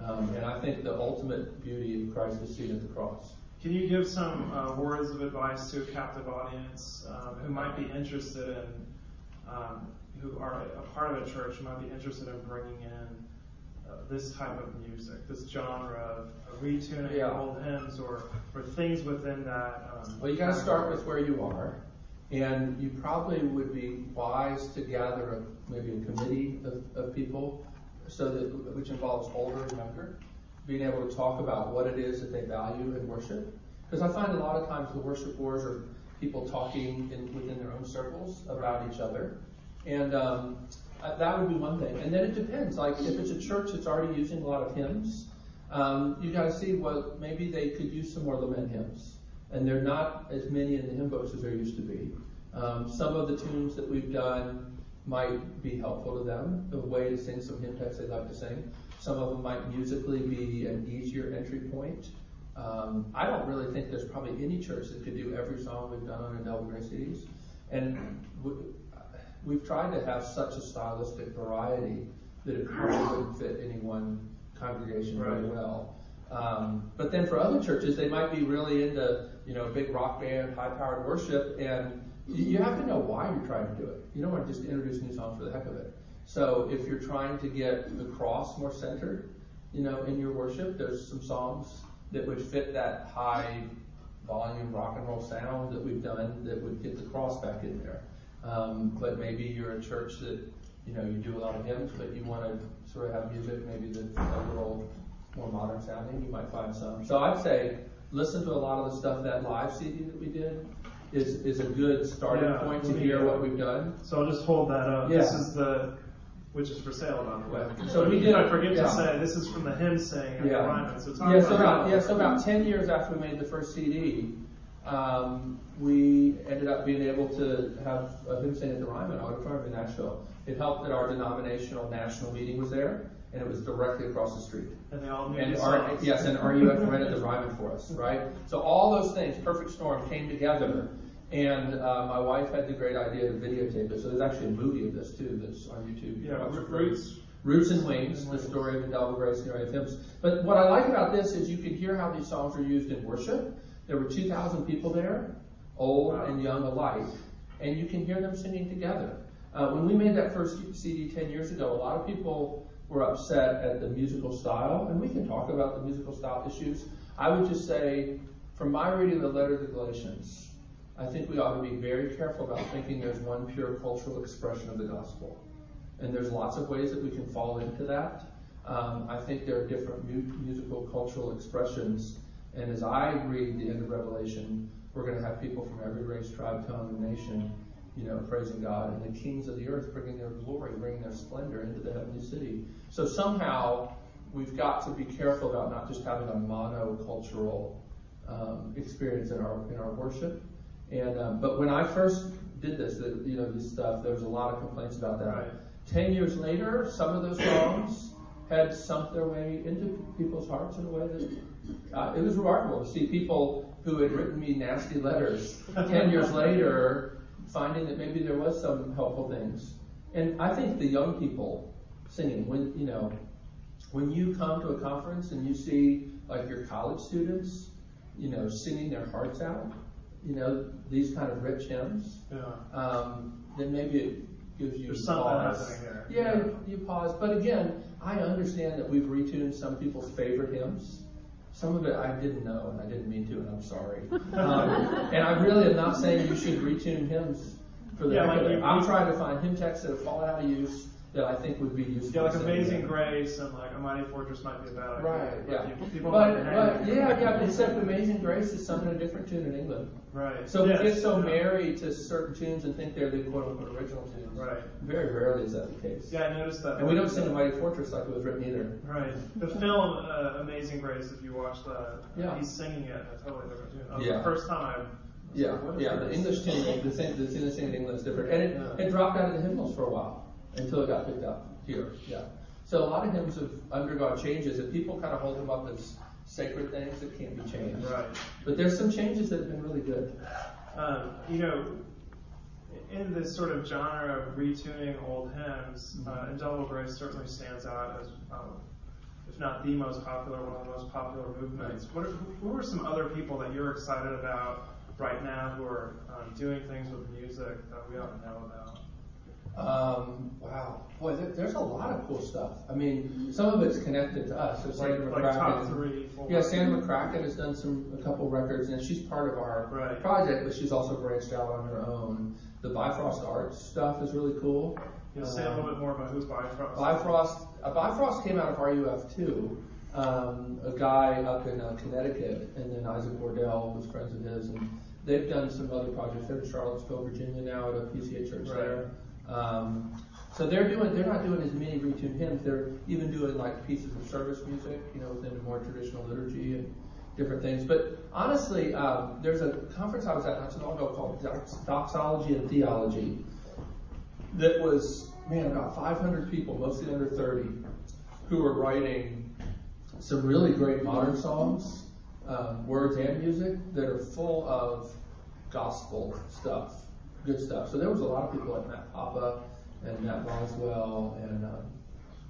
[0.00, 3.32] Um, and I think the ultimate beauty of Christ is seen at the cross.
[3.60, 7.76] Can you give some uh, words of advice to a captive audience um, who might
[7.76, 8.86] be interested in,
[9.48, 9.86] um,
[10.20, 13.24] who are a part of a church, who might be interested in bringing in
[14.10, 17.38] this type of music, this genre of of retuning Yeah.
[17.38, 18.24] old hymns or,
[18.54, 19.90] or things within that?
[20.04, 21.74] Um, Well, you got to start with where you are,
[22.30, 27.64] and you probably would be wise to gather a, maybe a committee of, of people,
[28.08, 30.18] so that which involves older and younger,
[30.66, 33.58] being able to talk about what it is that they value in worship.
[33.90, 35.84] Because I find a lot of times the worship wars are
[36.20, 39.38] people talking in, within their own circles about each other,
[39.86, 40.68] and um,
[41.02, 41.98] uh, that would be one thing.
[41.98, 42.76] And then it depends.
[42.76, 45.26] Like if it's a church that's already using a lot of hymns,
[45.70, 49.16] um, you got to see well maybe they could use some more lament hymns
[49.52, 52.10] and there are not as many in the hymn books as there used to be.
[52.54, 57.10] Um, some of the tunes that we've done might be helpful to them, a way
[57.10, 58.70] to sing some hymn texts they like to sing.
[58.98, 62.08] Some of them might musically be an easier entry point.
[62.56, 66.06] Um, I don't really think there's probably any church that could do every song we've
[66.06, 67.26] done on Indelible Grace CDs.
[67.70, 67.98] And
[69.44, 72.06] we've tried to have such a stylistic variety
[72.44, 75.96] that it probably wouldn't fit any one congregation very well.
[76.30, 80.20] Um, but then for other churches, they might be really into, you know, big rock
[80.20, 83.88] band, high powered worship, and you, you have to know why you're trying to do
[83.88, 84.00] it.
[84.14, 85.94] You don't want to just introduce new songs for the heck of it.
[86.24, 89.28] So if you're trying to get the cross more centered,
[89.72, 93.64] you know, in your worship, there's some songs that would fit that high
[94.26, 97.82] volume rock and roll sound that we've done that would get the cross back in
[97.82, 98.02] there.
[98.44, 100.40] Um, but maybe you're a church that,
[100.86, 103.32] you know, you do a lot of hymns, but you want to sort of have
[103.32, 104.88] music maybe that's a little
[105.36, 107.04] more modern sounding, you might find some.
[107.06, 107.78] So I'd say
[108.10, 110.66] listen to a lot of the stuff that live CD that we did
[111.12, 113.94] is is a good starting Yeah, point to hear what we've done.
[114.02, 115.08] So I'll just hold that up.
[115.08, 115.94] This is the,
[116.52, 117.88] which is for sale, by the way.
[117.88, 118.82] So we did- I forget yeah.
[118.84, 120.66] to say, this is from the hymn saying Yeah.
[120.66, 121.00] Ryman.
[121.00, 123.74] So Yeah, so about about yeah, so about ten years after we made the first
[123.74, 124.34] CD,
[124.86, 129.66] um, we ended up being able to have a hymn sing at the Ryman Auditorium
[129.66, 130.26] in Nashville.
[130.46, 134.40] It helped that our denominational national meeting was there, and it was directly across the
[134.42, 134.68] street.
[134.90, 137.90] And they all knew And the our, yes, and RUF rented the Ryman for us,
[137.92, 138.22] right?
[138.46, 140.88] So all those things, perfect storm, came together.
[141.30, 144.02] And uh, my wife had the great idea to videotape it.
[144.02, 146.22] So there's actually a movie of this too that's on YouTube.
[146.22, 146.88] You Yeah, can watch Ro- it for free.
[146.90, 147.18] Roots.
[147.44, 149.94] Roots and Wings, the story of the Indelible Grace and of Hymns.
[150.20, 152.90] But what I like about this is you can hear how these songs are used
[152.92, 153.58] in worship.
[153.86, 155.36] There were 2,000 people there,
[155.76, 157.06] old and young alike,
[157.60, 159.16] and you can hear them singing together.
[159.54, 163.02] Uh, when we made that first CD 10 years ago, a lot of people were
[163.02, 166.84] upset at the musical style, and we can talk about the musical style issues.
[167.18, 168.18] I would just say,
[168.54, 170.50] from my reading of the letter to Galatians,
[170.96, 174.68] I think we ought to be very careful about thinking there's one pure cultural expression
[174.68, 175.42] of the gospel.
[175.98, 178.24] And there's lots of ways that we can fall into that.
[178.66, 182.18] Um, I think there are different mu- musical cultural expressions.
[182.54, 186.02] And as I read the end of Revelation, we're going to have people from every
[186.02, 187.50] race, tribe, tongue, and nation,
[187.96, 191.12] you know, praising God, and the kings of the earth bringing their glory, bringing their
[191.12, 192.64] splendor into the heavenly city.
[192.90, 193.94] So somehow
[194.32, 197.74] we've got to be careful about not just having a monocultural
[198.28, 200.42] um, experience in our in our worship.
[200.90, 202.26] And um, but when I first
[202.60, 205.26] did this, the, you know, this stuff, there was a lot of complaints about that.
[205.26, 205.50] Right.
[205.86, 208.10] Ten years later, some of those songs
[208.48, 211.30] had sunk their way into people's hearts in a way that
[211.92, 216.32] uh, it was remarkable to see people who had written me nasty letters ten years
[216.42, 219.74] later finding that maybe there was some helpful things.
[220.14, 221.74] And I think the young people
[222.08, 223.12] singing, when you know,
[223.90, 227.70] when you come to a conference and you see like your college students,
[228.18, 229.72] you know, singing their hearts out,
[230.24, 232.38] you know, these kind of rich hymns, Yeah.
[232.78, 235.58] um, then maybe it gives you There's something pause.
[235.58, 236.06] happening here.
[236.10, 236.52] Yeah, Yeah.
[236.66, 237.14] you pause.
[237.18, 241.02] But again, I understand that we've retuned some people's favorite hymns.
[241.52, 244.02] Some of it I didn't know and I didn't mean to, and I'm sorry.
[244.10, 244.70] Um,
[245.12, 247.56] and I really am not saying you should retune hymns
[247.98, 250.48] for the Yeah, like I'm trying to find hymn texts that have fallen out of
[250.50, 252.22] use that I think would be useful.
[252.22, 252.86] Yeah, like Amazing.
[252.86, 255.02] Grace and like A Mighty Fortress might be a bad idea.
[255.10, 255.86] Right, yeah.
[255.92, 259.44] People But, but yeah, yeah, but except Amazing Grace is sung in a different tune
[259.44, 259.90] in England.
[260.14, 260.48] Right.
[260.48, 261.24] So Yes, we get so yeah.
[261.24, 264.38] married to certain tunes and think they're the quote unquote original tunes.
[264.38, 264.62] Right.
[264.82, 266.08] Very rarely is that the case.
[266.10, 266.78] Yeah, I noticed that.
[266.78, 268.78] And we don't sing the Mighty Fortress like it was written either.
[268.84, 269.12] Right.
[269.38, 272.38] The film uh, Amazing Grace, if you watch that, Yeah.
[272.38, 273.82] he's singing it in a totally different tune.
[273.90, 274.18] That Yeah.
[274.18, 274.78] the first time I.
[274.78, 274.86] was
[275.34, 275.96] Yeah, like, yeah.
[275.96, 276.12] The?
[276.12, 278.86] English tune, the thing, the thing singing in England is different, and it, Yeah.
[278.86, 280.24] it dropped out of the hymnals for a while
[280.56, 281.94] until it got picked up here.
[282.06, 282.22] Yeah.
[282.64, 285.68] So a lot of hymns have undergone changes, and people kind of hold them up
[285.68, 287.84] as sacred things that can't be changed.
[287.86, 288.06] Right.
[288.44, 290.18] But there's some changes that have been really good.
[290.76, 291.66] Um, you know,
[292.90, 298.00] in this sort of genre of retuning old hymns, uh, Indelible Grace certainly stands out
[298.00, 298.60] as, um,
[299.28, 301.86] if not the most popular, one of the most popular movements.
[301.92, 305.64] What are, who who are some other people that you're excited about right now who
[305.64, 308.81] are um, doing things with music that we ought to know about?
[309.56, 312.52] Um, wow, boy, there, there's a lot of cool stuff.
[312.70, 314.62] I mean, some of it's connected to us.
[314.62, 316.26] So Like, Sandra like top three, four.
[316.30, 320.00] Yeah, Sandra McCracken has done some a couple records, and she's part of our Right.
[320.00, 322.34] project, but she's also branched out on her own.
[322.62, 324.78] The Bifrost Arts stuff is really cool.
[325.14, 326.76] You'll say a little bit more about who's Bifrost.
[326.80, 329.62] Bifrost, uh, Bifrost came out of RUF too.
[329.94, 334.48] Um, a guy up in uh, Connecticut, and then Isaac Wardell was friends of his,
[334.48, 336.26] and they've done some other projects.
[336.28, 338.56] They're in Charlottesville, Virginia now at a PCA church Right.
[338.56, 338.90] there.
[339.28, 339.94] Um,
[340.34, 342.42] so they're doing, they're not doing as many retuned hymns.
[342.44, 346.54] They're even doing like pieces of service music, you know, within the more traditional liturgy
[346.54, 346.74] and
[347.16, 347.64] different things.
[347.64, 351.22] But honestly, um, there's a conference I was at not too long ago called
[351.66, 353.18] Doxology and Theology
[354.34, 357.48] that was, man, about 500 people, mostly under 30,
[358.28, 359.34] who were writing
[360.00, 361.84] some really great modern songs,
[362.26, 364.90] um, words and music that are full of
[365.50, 366.86] gospel stuff,
[367.24, 367.70] good stuff.
[367.70, 369.40] So there was a lot of people like Matt Papa
[369.84, 371.62] and Matt Boswell and, um,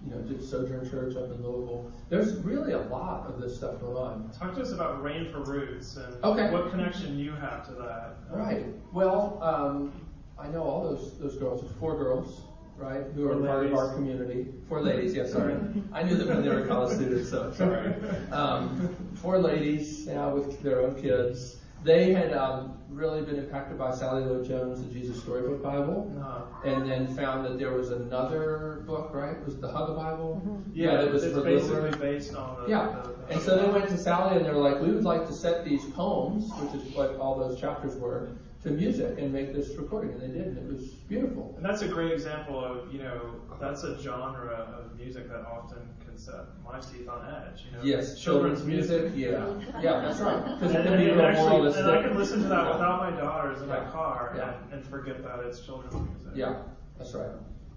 [0.05, 1.90] you know, did Sojourn Church up in Louisville.
[2.09, 4.31] There's really a lot of this stuff going on.
[4.38, 6.50] Talk to us about Rain for Roots and Okay.
[6.52, 8.16] what connection you have to that.
[8.31, 8.66] Right.
[8.92, 9.92] Well, um,
[10.38, 11.61] I know all those those girls.
[11.61, 12.40] There's four girls,
[12.76, 14.48] right, who are Four part of our community.
[14.68, 15.14] Four ladies.
[15.14, 15.55] Yeah, sorry.
[15.92, 17.94] I knew them when they were college students, so sorry.
[18.33, 21.59] Um, four ladies now with their own kids.
[21.85, 26.42] They had um, really been impacted by Sally Lloyd Jones' The Jesus Storybook Bible, Uh,
[26.68, 29.42] and then found that there was another book, right?
[29.44, 30.42] Was the Hug-a-Bible?
[30.74, 32.68] yeah, that was it's basically littler- based on the.
[32.70, 33.02] yeah.
[33.28, 35.33] the- And so they went to Sally and they were like, we would like to
[35.33, 38.28] set these poems, which is what all those chapters were,
[38.62, 40.12] to music and make this recording.
[40.12, 41.53] And they did, and it was beautiful.
[41.57, 45.79] And that's a great example of, you know, that's a genre of music that often
[46.05, 47.64] can set my teeth on edge.
[47.64, 49.53] You know, Yes, children's music, yeah.
[49.81, 50.44] Yeah, that's right.
[50.61, 53.68] Because it can be actually, and I can listen to that without my daughters in
[53.68, 54.55] my car Yeah.
[54.64, 56.33] and, and forget that it's children's music.
[56.35, 56.55] Yeah,
[56.98, 57.31] that's right.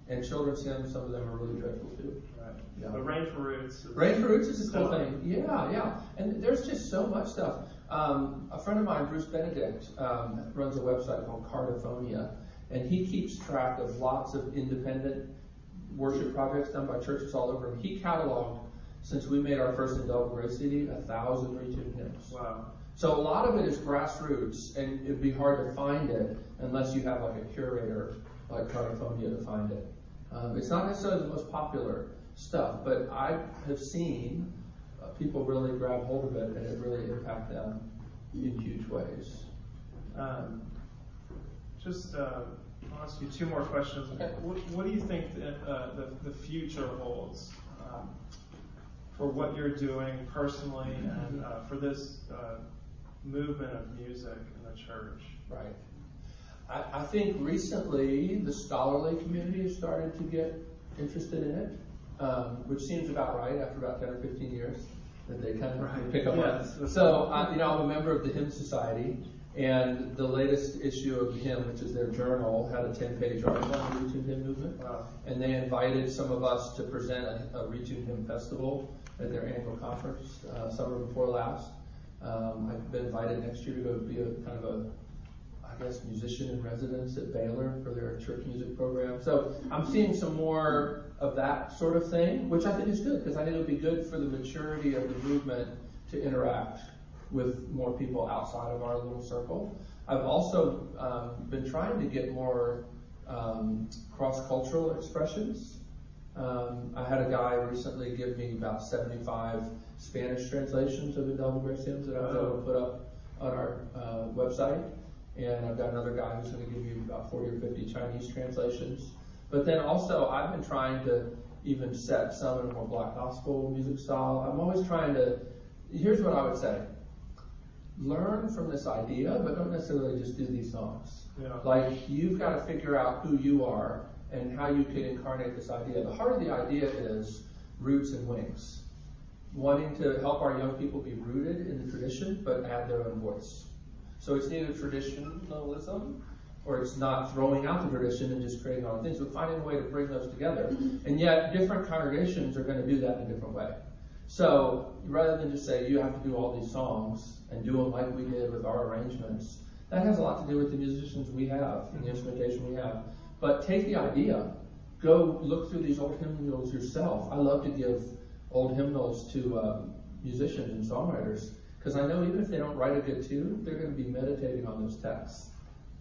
[0.08, 2.22] And children's hymns, some of them are really dreadful too.
[2.38, 2.54] Right.
[2.80, 2.88] Yeah.
[2.92, 3.84] But Rain for Roots.
[3.84, 5.20] Is, Rain for Roots is a cool thing.
[5.24, 5.96] Yeah, yeah.
[6.16, 7.64] And there's just so much stuff.
[7.88, 12.34] Um, a friend of mine, Bruce Benedict, um, runs a website called Cardiphonia,
[12.70, 15.30] and he keeps track of lots of independent
[15.94, 17.72] worship projects done by churches all over.
[17.72, 18.60] And he cataloged,
[19.02, 22.30] since we made our first Indelible Grace CD, a thousand retuned hymns.
[22.30, 22.66] Wow.
[22.96, 26.94] So a lot of it is grassroots, and it'd be hard to find it unless
[26.94, 28.16] you have like a curator
[28.48, 29.86] like Cardiphonia to find it.
[30.32, 34.52] Um, it's not necessarily the most popular stuff, but I have seen
[35.18, 37.80] people really grab hold of it, and it really impact them
[38.34, 39.44] in huge ways.
[40.16, 40.62] Um,
[41.82, 42.42] just uh,
[42.92, 44.10] I'll ask you two more questions.
[44.14, 44.32] Okay.
[44.42, 48.10] What, what do you think the, uh, the, the future holds um,
[49.16, 52.56] for what you're doing personally and uh, for this uh,
[53.24, 55.22] movement of music in the church?
[55.48, 55.74] Right.
[56.68, 60.54] I, I think recently the scholarly community has started to get
[60.98, 61.78] interested in it,
[62.20, 64.78] um, which seems about right after about 10 or 15 years
[65.28, 66.12] that they kind of Right.
[66.12, 66.78] pick up Yes.
[66.80, 66.88] on.
[66.88, 69.18] So, uh, you know, I'm a member of the Hymn Society,
[69.56, 73.94] and the latest issue of Hymn, which is their journal, had a 10-page article on
[73.94, 74.78] the Retuned Hymn movement.
[74.82, 75.06] Wow.
[75.26, 79.46] And they invited some of us to present a, a Retuned Hymn Festival at their
[79.46, 81.70] annual conference uh, summer before last.
[82.22, 84.86] Um, I've been invited next year to go be a kind of a,
[85.64, 89.22] I guess, musician in residence at Baylor for their church music program.
[89.22, 93.24] So I'm seeing some more of that sort of thing, which I think is good
[93.24, 95.68] because I think it would be good for the maturity of the movement
[96.10, 96.80] to interact
[97.30, 99.80] with more people outside of our little circle.
[100.08, 102.84] I've also um, been trying to get more
[103.26, 105.78] um, cross-cultural expressions.
[106.36, 109.64] Um, I had a guy recently give me about 75
[109.98, 113.00] Spanish translations of the Indelible Grace hymns that I was able to put up
[113.40, 114.84] on our uh, website.
[115.36, 118.32] And I've got another guy who's going to give me about 40 or 50 Chinese
[118.32, 119.10] translations.
[119.50, 121.30] But then also, I've been trying to
[121.64, 124.48] even set some in a more black gospel music style.
[124.50, 125.38] I'm always trying to,
[125.92, 126.80] here's what I would say
[127.98, 131.26] learn from this idea, but don't necessarily just do these songs.
[131.40, 131.54] Yeah.
[131.64, 135.70] Like, you've got to figure out who you are and how you can incarnate this
[135.70, 136.02] idea.
[136.04, 137.44] The heart of the idea is
[137.80, 138.82] roots and wings,
[139.54, 143.20] wanting to help our young people be rooted in the tradition, but add their own
[143.20, 143.64] voice.
[144.18, 146.22] So it's neither traditionalism
[146.66, 149.60] or it's not throwing out the tradition and just creating our own things, but finding
[149.60, 150.76] a way to bring those together.
[151.04, 153.72] And yet, different congregations are going to do that in a different way.
[154.26, 157.92] So rather than just say you have to do all these songs and do them
[157.92, 159.58] like we did with our arrangements,
[159.90, 162.74] that has a lot to do with the musicians we have and the instrumentation we
[162.74, 163.04] have.
[163.40, 164.52] But take the idea,
[165.00, 167.28] go look through these old hymnals yourself.
[167.30, 168.02] I love to give
[168.50, 172.96] old hymnals to um, musicians and songwriters because I know even if they don't write
[172.96, 175.50] a good tune, they're going to be meditating on those texts.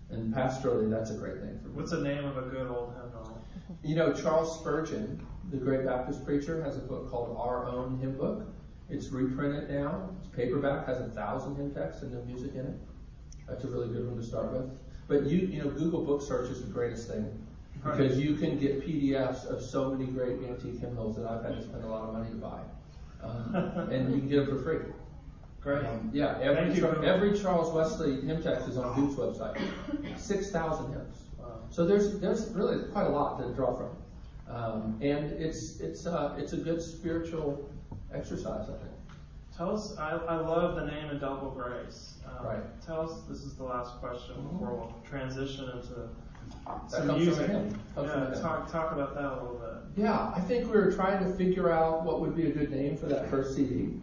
[0.09, 1.75] And pastorally, that's a great thing for me.
[1.75, 3.41] What's the name of a good old hymnal?
[3.83, 8.17] You know, Charles Spurgeon, the great Baptist preacher, has a book called Our Own Hymn
[8.17, 8.45] Book.
[8.89, 10.09] It's reprinted now.
[10.19, 12.79] It's paperback, has a thousand hymn texts and no music in it.
[13.47, 14.69] That's a really good one to start with.
[15.07, 17.45] But you, you know, Google Book Search is the greatest thing
[17.83, 21.61] because you can get PDFs of so many great antique hymnals that I've had to
[21.61, 22.61] spend a lot of money to buy,
[23.21, 24.91] um, and you can get them for free.
[25.65, 25.83] Great.
[25.83, 26.81] Um, yeah, every, Thank you.
[26.83, 29.59] Char- every Charles Wesley hymn text is on Duke's website.
[30.15, 31.23] Six thousand hymns.
[31.39, 31.57] Wow.
[31.71, 33.89] So there's there's really quite a lot to draw from,
[34.47, 37.67] um, and it's it's uh, it's a good spiritual
[38.13, 38.91] exercise, I think.
[39.57, 42.15] Tell us, I, I love the name Indelible Grace.
[42.27, 42.81] Um, Right.
[42.85, 44.51] Tell us, this is the last question Mhm.
[44.51, 46.09] before we'll transition into
[46.65, 47.45] That some comes music.
[47.47, 47.79] from him.
[47.95, 50.03] Comes from Yeah, talk, talk about that a little bit.
[50.03, 52.97] Yeah, I think we were trying to figure out what would be a good name
[52.97, 53.97] for that first CD,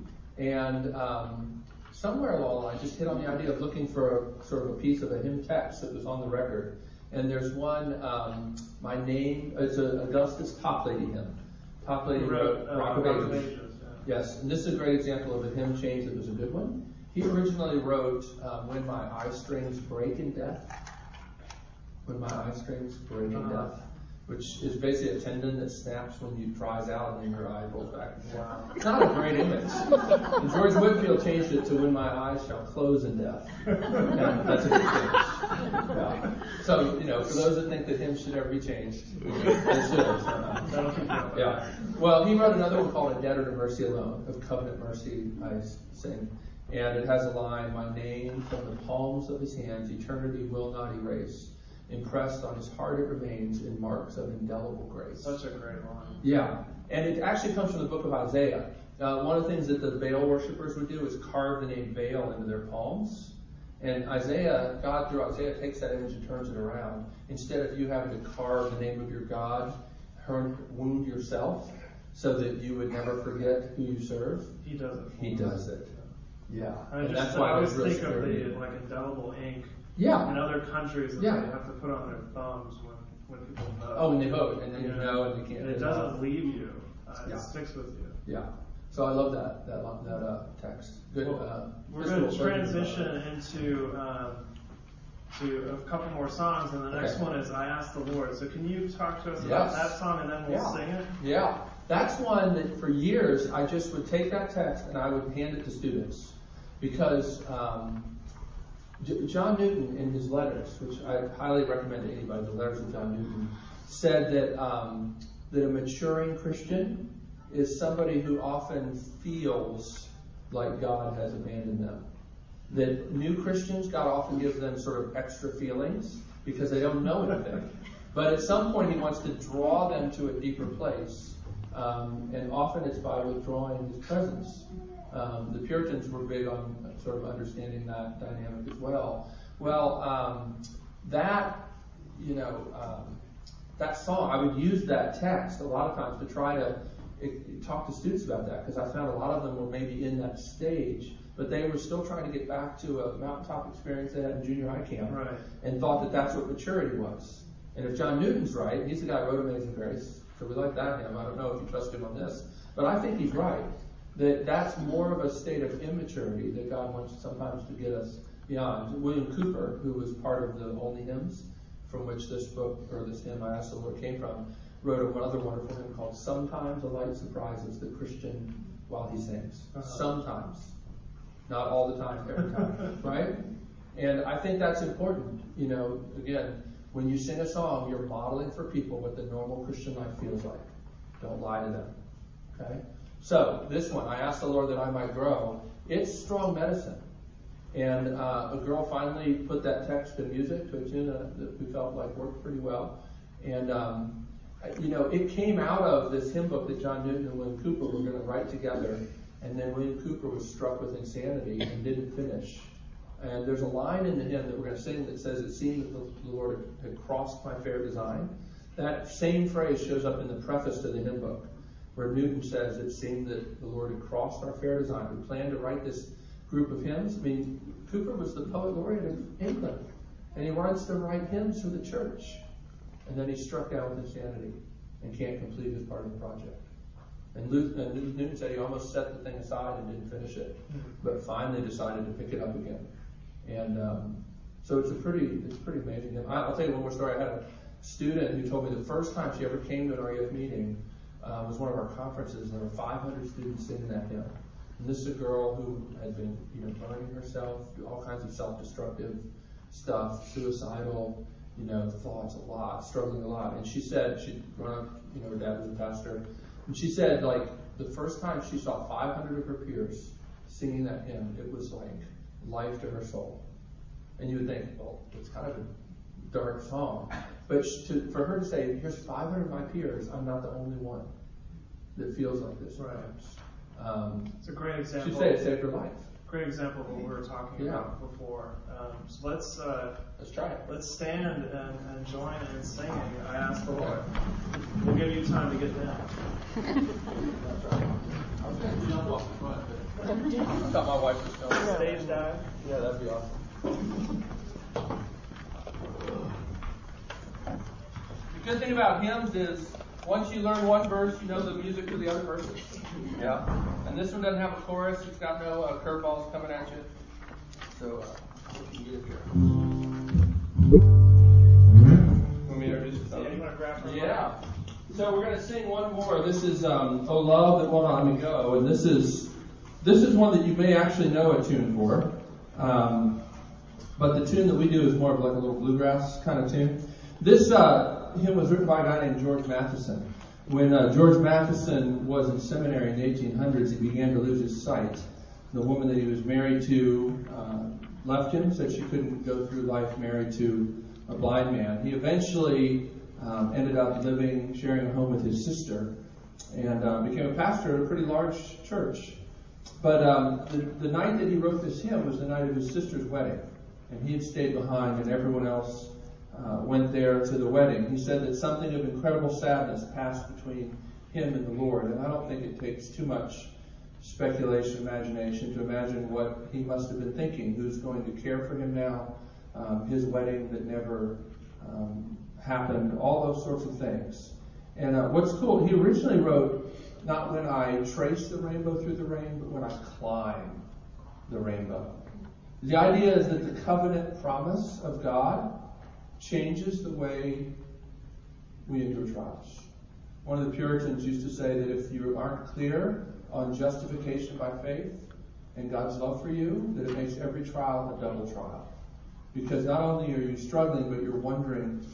[0.49, 4.35] and um, somewhere along the line, I just hit on the idea of looking for
[4.41, 6.79] a, sort of a piece of a hymn text that was on the record.
[7.13, 11.37] And there's one, um, my name, it's a Augustus Toplady hymn.
[11.87, 13.33] Toplady wrote uh, Rock of.
[13.35, 14.17] Ages, yeah.
[14.17, 16.53] Yes, and this is a great example of a hymn change that was a good
[16.53, 16.93] one.
[17.15, 20.61] He originally wrote um, "When My Eye Strings Break in Death."
[22.07, 23.63] When my eye strings break in Uh-huh.
[23.69, 23.81] death,
[24.33, 27.95] which is basically a tendon that snaps when you dries out and your eye rolls
[27.95, 28.12] back.
[28.35, 28.71] Wow.
[28.75, 29.71] It's not a great image.
[29.71, 34.64] And George Whitefield changed it to "When my eyes shall close in death." And that's
[34.64, 35.12] a good change.
[35.73, 36.35] Yeah.
[36.62, 39.97] So you know, for those that think that hymns should ever be changed, they should.
[40.73, 41.09] Going.
[41.37, 41.68] Yeah.
[41.99, 45.61] Well, he wrote another one called A Debtor to Mercy Alone, of Covenant Mercy, I
[45.92, 46.29] sing.
[46.73, 50.73] And it has a line, My name from the palms of his hands, eternity will
[50.73, 51.52] not erase.
[51.93, 55.23] Impressed on his heart it remains in marks of indelible grace.
[55.23, 56.17] Such a great line.
[56.23, 56.65] Yeah.
[56.91, 58.71] And it actually comes from the book of Isaiah.
[59.01, 61.93] Uh, one of the things that the Baal worshippers would do is carve the name
[61.93, 63.33] Baal into their palms.
[63.83, 67.05] And Isaiah, God through Isaiah takes that image and turns it around.
[67.29, 69.75] Instead of you having to carve the name of your God,
[70.29, 71.71] wound yourself,
[72.15, 75.13] so that you would never forget who you serve, He does it.
[75.21, 75.89] He does it.
[76.53, 76.75] Yeah.
[76.93, 79.65] I and just that's I why always it's really think of the like indelible ink
[79.97, 80.31] Yeah.
[80.31, 81.37] in other countries Yeah.
[81.41, 82.97] they have to put on their thumbs when,
[83.39, 83.95] when people vote.
[83.99, 85.61] Oh, when they vote, and then you know, and you can't.
[85.67, 86.73] And it get doesn't leave you.
[87.09, 87.35] Uh, Yeah.
[87.37, 88.13] It sticks with you.
[88.27, 88.45] Yeah.
[88.91, 90.93] So I love that that that uh, text.
[91.15, 91.29] Good.
[91.29, 92.75] Well, uh, We're going to version of that.
[92.75, 94.37] transition into um,
[95.41, 97.23] to a couple more songs, and the next Okay.
[97.25, 99.47] one is "I Ask the Lord." So can you talk to us Yes.
[99.47, 100.73] about that song, and then we'll Yeah.
[100.75, 101.07] sing it?
[101.23, 105.33] Yeah, that's one that for years I just would take that text and I would
[105.35, 106.33] hand it to students
[106.81, 108.22] because um, J-
[109.27, 113.17] John Newton in his letters, which I highly recommend to anybody, the letters of John
[113.17, 113.49] Newton,
[113.87, 115.19] said that um,
[115.53, 117.11] that a maturing Christian
[117.53, 120.09] is somebody who often feels
[120.51, 122.05] like God has abandoned them.
[122.71, 127.29] That new Christians, God often gives them sort of extra feelings because they don't know
[127.31, 127.69] anything.
[128.15, 131.35] But at some point, He wants to draw them to a deeper place.
[131.75, 134.65] Um, and often it's by withdrawing His presence.
[135.13, 139.31] Um, the Puritans were big on sort of understanding that dynamic as well.
[139.58, 140.63] Well, um,
[141.08, 141.58] that,
[142.21, 143.17] you know, um,
[143.79, 146.79] that song, I would use that text a lot of times to try to
[147.23, 147.29] eh,
[147.65, 150.19] talk to students about that because I found a lot of them were maybe in
[150.21, 154.23] that stage, but they were still trying to get back to a mountaintop experience they
[154.23, 155.29] had in junior high camp Right.
[155.63, 157.42] and thought that that's what maturity was.
[157.77, 160.75] And if John Newton's right, he's the guy who wrote Amazing Grace, so we like
[160.75, 161.17] that hymn.
[161.17, 162.44] I don't know if you trust him on this,
[162.77, 163.65] but I think he's right.
[164.17, 168.19] That that's more of a state of immaturity that God wants sometimes to get us
[168.46, 169.02] beyond.
[169.02, 171.44] William Cowper, who was part of the Olney Hymns,
[171.88, 175.38] from which this book or this hymn I asked the Lord came from, wrote another
[175.38, 178.54] wonderful hymn called "Sometimes a Light Surprises the Christian
[178.88, 179.83] While He Sings." Uh-huh.
[179.83, 180.73] Sometimes,
[181.48, 183.35] not all the time, every time, right?
[183.96, 185.42] And I think that's important.
[185.56, 189.65] You know, again, when you sing a song, you're modeling for people what the normal
[189.65, 190.60] Christian life feels like.
[191.21, 191.94] Don't lie to them.
[192.60, 192.81] Okay?
[193.23, 195.62] So, this one, I asked the Lord that I might grow.
[195.88, 197.00] It's strong medicine.
[197.73, 201.60] And uh, a girl finally put that text to music to a tune that, that
[201.60, 202.98] we felt like worked pretty well.
[203.44, 204.27] And, um,
[204.81, 207.87] you know, it came out of this hymn book that John Newton and William Cowper
[207.87, 208.98] were going to write together.
[209.40, 212.58] And then William Cowper was struck with insanity and didn't finish.
[213.23, 215.54] And there's a line in the hymn that we're going to sing that says, It
[215.54, 218.29] seemed that the Lord had crossed my fair design.
[218.75, 221.46] That same phrase shows up in the preface to the hymn book,
[221.95, 225.07] where Newton says, It seemed that the Lord had crossed our fair design.
[225.17, 226.11] We planned to write this
[226.49, 227.17] group of hymns.
[227.17, 229.85] I mean, Cowper was the poet laureate of England,
[230.37, 232.37] and he wants to write hymns for the church.
[233.09, 234.53] And then he's struck down with insanity
[235.03, 236.57] and can't complete his part of the project.
[237.35, 240.57] And, Luth- and Newton said he almost set the thing aside and didn't finish it,
[241.03, 242.87] but finally decided to pick it up again.
[243.49, 244.25] And um,
[244.63, 246.23] so it's a pretty, it's pretty amazing.
[246.29, 247.17] I- I'll tell you one more story.
[247.17, 247.45] I had a
[247.81, 250.77] student who told me the first time she ever came to an RUF meeting
[251.25, 254.25] uh, was one of our conferences, and there were 500 students singing that hymn.
[254.79, 258.33] And this is a girl who had been, you know, burning herself, all kinds of
[258.33, 259.16] self-destructive
[259.70, 263.54] stuff, suicidal, you know, thoughts a lot, struggling a lot.
[263.54, 266.27] And she said she'd grown up, you know, her dad was a pastor,
[266.66, 267.46] and she said like
[267.79, 270.10] the first time she saw 500 of her peers
[270.46, 271.90] singing that hymn, it was like
[272.48, 273.42] life to her soul.
[274.18, 275.64] And you would think, well, it's kind of a
[276.33, 277.13] dark song,
[277.49, 280.77] but to, for her to say, here's 500 of my peers, I'm not the only
[280.79, 281.03] one
[281.97, 282.79] that feels like this.
[282.79, 282.97] Right.
[283.85, 285.11] Um, It's a great example.
[285.11, 285.37] she'd example.
[285.39, 285.93] say it saved her life.
[286.27, 287.73] Great example of what we were talking Yeah.
[287.73, 288.55] about before.
[288.79, 290.61] Um, so let's uh, Let's try it.
[290.69, 291.45] let's stand and,
[291.95, 292.91] and join in singing.
[293.29, 293.99] I ask the Lord.
[294.87, 296.09] We'll give you time to get down.
[296.55, 297.87] That's right.
[298.45, 299.63] I was going to jump off the front,
[299.99, 301.77] but I thought my wife was going.
[301.77, 302.37] Stage dive.
[302.67, 304.25] Yeah, that'd be awesome.
[308.32, 309.73] The good thing about hymns is
[310.07, 312.81] once you learn one verse, you know the music to the other verses.
[313.21, 313.47] Yeah.
[313.87, 315.01] And this one doesn't have a chorus.
[315.07, 316.85] It's got no uh, curveballs coming at you.
[317.79, 318.05] So, uh,
[318.55, 319.21] what can you get here?
[322.49, 323.95] Want me to introduce Yeah, you want to grab her?
[323.95, 324.33] Yeah.
[324.97, 326.23] So we're going to sing one more.
[326.23, 329.31] This is um, "Oh Love That Will Not Let Me Go," and this is
[329.83, 332.13] this is one that you may actually know a tune for.
[332.59, 333.23] Um,
[333.99, 336.51] but the tune that we do is more of like a little bluegrass kind of
[336.51, 336.93] tune.
[337.23, 340.13] This uh, hymn was written by a guy named George Matheson.
[340.48, 344.63] When uh, George Matheson was in seminary in the 1800s, he began to lose his
[344.63, 344.98] sight.
[345.54, 347.63] The woman that he was married to uh,
[348.04, 351.85] left him, said she couldn't go through life married to a blind man.
[351.87, 352.90] He eventually
[353.23, 355.94] um, ended up living, sharing a home with his sister,
[356.54, 359.13] and uh, became a pastor at a pretty large church.
[359.81, 362.71] But um, the, the night that he wrote this hymn was the night of his
[362.73, 363.40] sister's wedding,
[363.90, 365.92] and he had stayed behind, and everyone else
[366.39, 367.91] uh, went there to the wedding.
[367.91, 370.77] He said that something of incredible sadness passed between
[371.13, 373.49] him and the Lord, and I don't think it takes too much
[374.01, 377.55] speculation, imagination to imagine what he must have been thinking.
[377.55, 379.15] Who's going to care for him now?
[379.55, 381.19] Um, his wedding that never
[381.69, 384.33] um, happened, all those sorts of things.
[384.77, 386.75] And uh, what's cool, he originally wrote,
[387.05, 390.63] not when I trace the rainbow through the rain, but when I climb
[391.31, 391.95] the rainbow.
[392.63, 395.62] The idea is that the covenant promise of God
[396.23, 397.46] changes the way
[398.68, 399.60] we endure trials.
[400.25, 404.50] One of the Puritans used to say that if you aren't clear on justification by
[404.62, 405.12] faith
[405.56, 408.73] and God's love for you, that it makes every trial a double trial.
[409.35, 411.85] Because not only are you struggling, but you're wondering,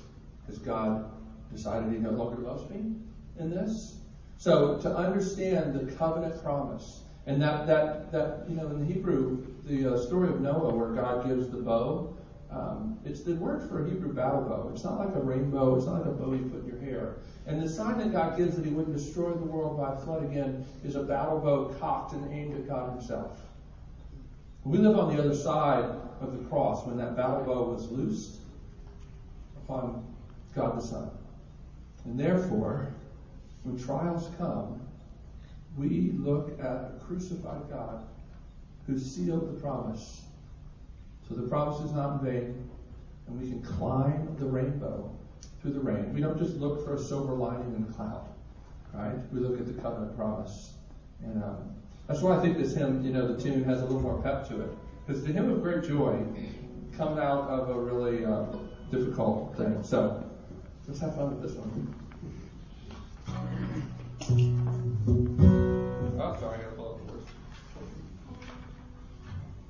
[0.47, 1.11] has God
[1.51, 2.97] decided he no longer loves me
[3.39, 3.97] in this?
[4.37, 9.47] So to understand the covenant promise, and that, that, that you know, in the Hebrew,
[9.65, 12.18] the uh, story of Noah where God gives the bow,
[12.51, 14.71] um, it's the word for a Hebrew battle bow.
[14.73, 15.77] It's not like a rainbow.
[15.77, 17.17] It's not like a bow you put in your hair.
[17.47, 20.65] And the sign that God gives that He wouldn't destroy the world by flood again
[20.85, 23.41] is a battle bow cocked and aimed at God Himself.
[24.65, 25.85] We live on the other side
[26.21, 28.37] of the cross when that battle bow was loosed
[29.65, 30.05] upon
[30.55, 31.11] God the Son.
[32.05, 32.93] And therefore,
[33.63, 34.81] when trials come,
[35.77, 38.05] we look at a crucified God
[38.87, 40.23] who sealed the promise.
[41.29, 42.71] So the promise is not in vain,
[43.27, 45.15] and we can climb the rainbow
[45.61, 46.15] through the rain.
[46.15, 48.29] We don't just look for a silver lining in the cloud,
[48.95, 49.17] right?
[49.33, 50.73] We look at the covenant promise.
[51.23, 51.75] And um,
[52.07, 54.49] That's why I think this hymn, you know, the tune has a little more pep
[54.49, 54.71] to it.
[55.07, 56.19] Because the hymn of great joy
[56.97, 58.45] comes out of a really uh,
[58.91, 59.83] difficult thing.
[59.83, 60.25] So
[60.87, 61.95] let's have fun with this one.
[66.21, 66.59] Oh, sorry,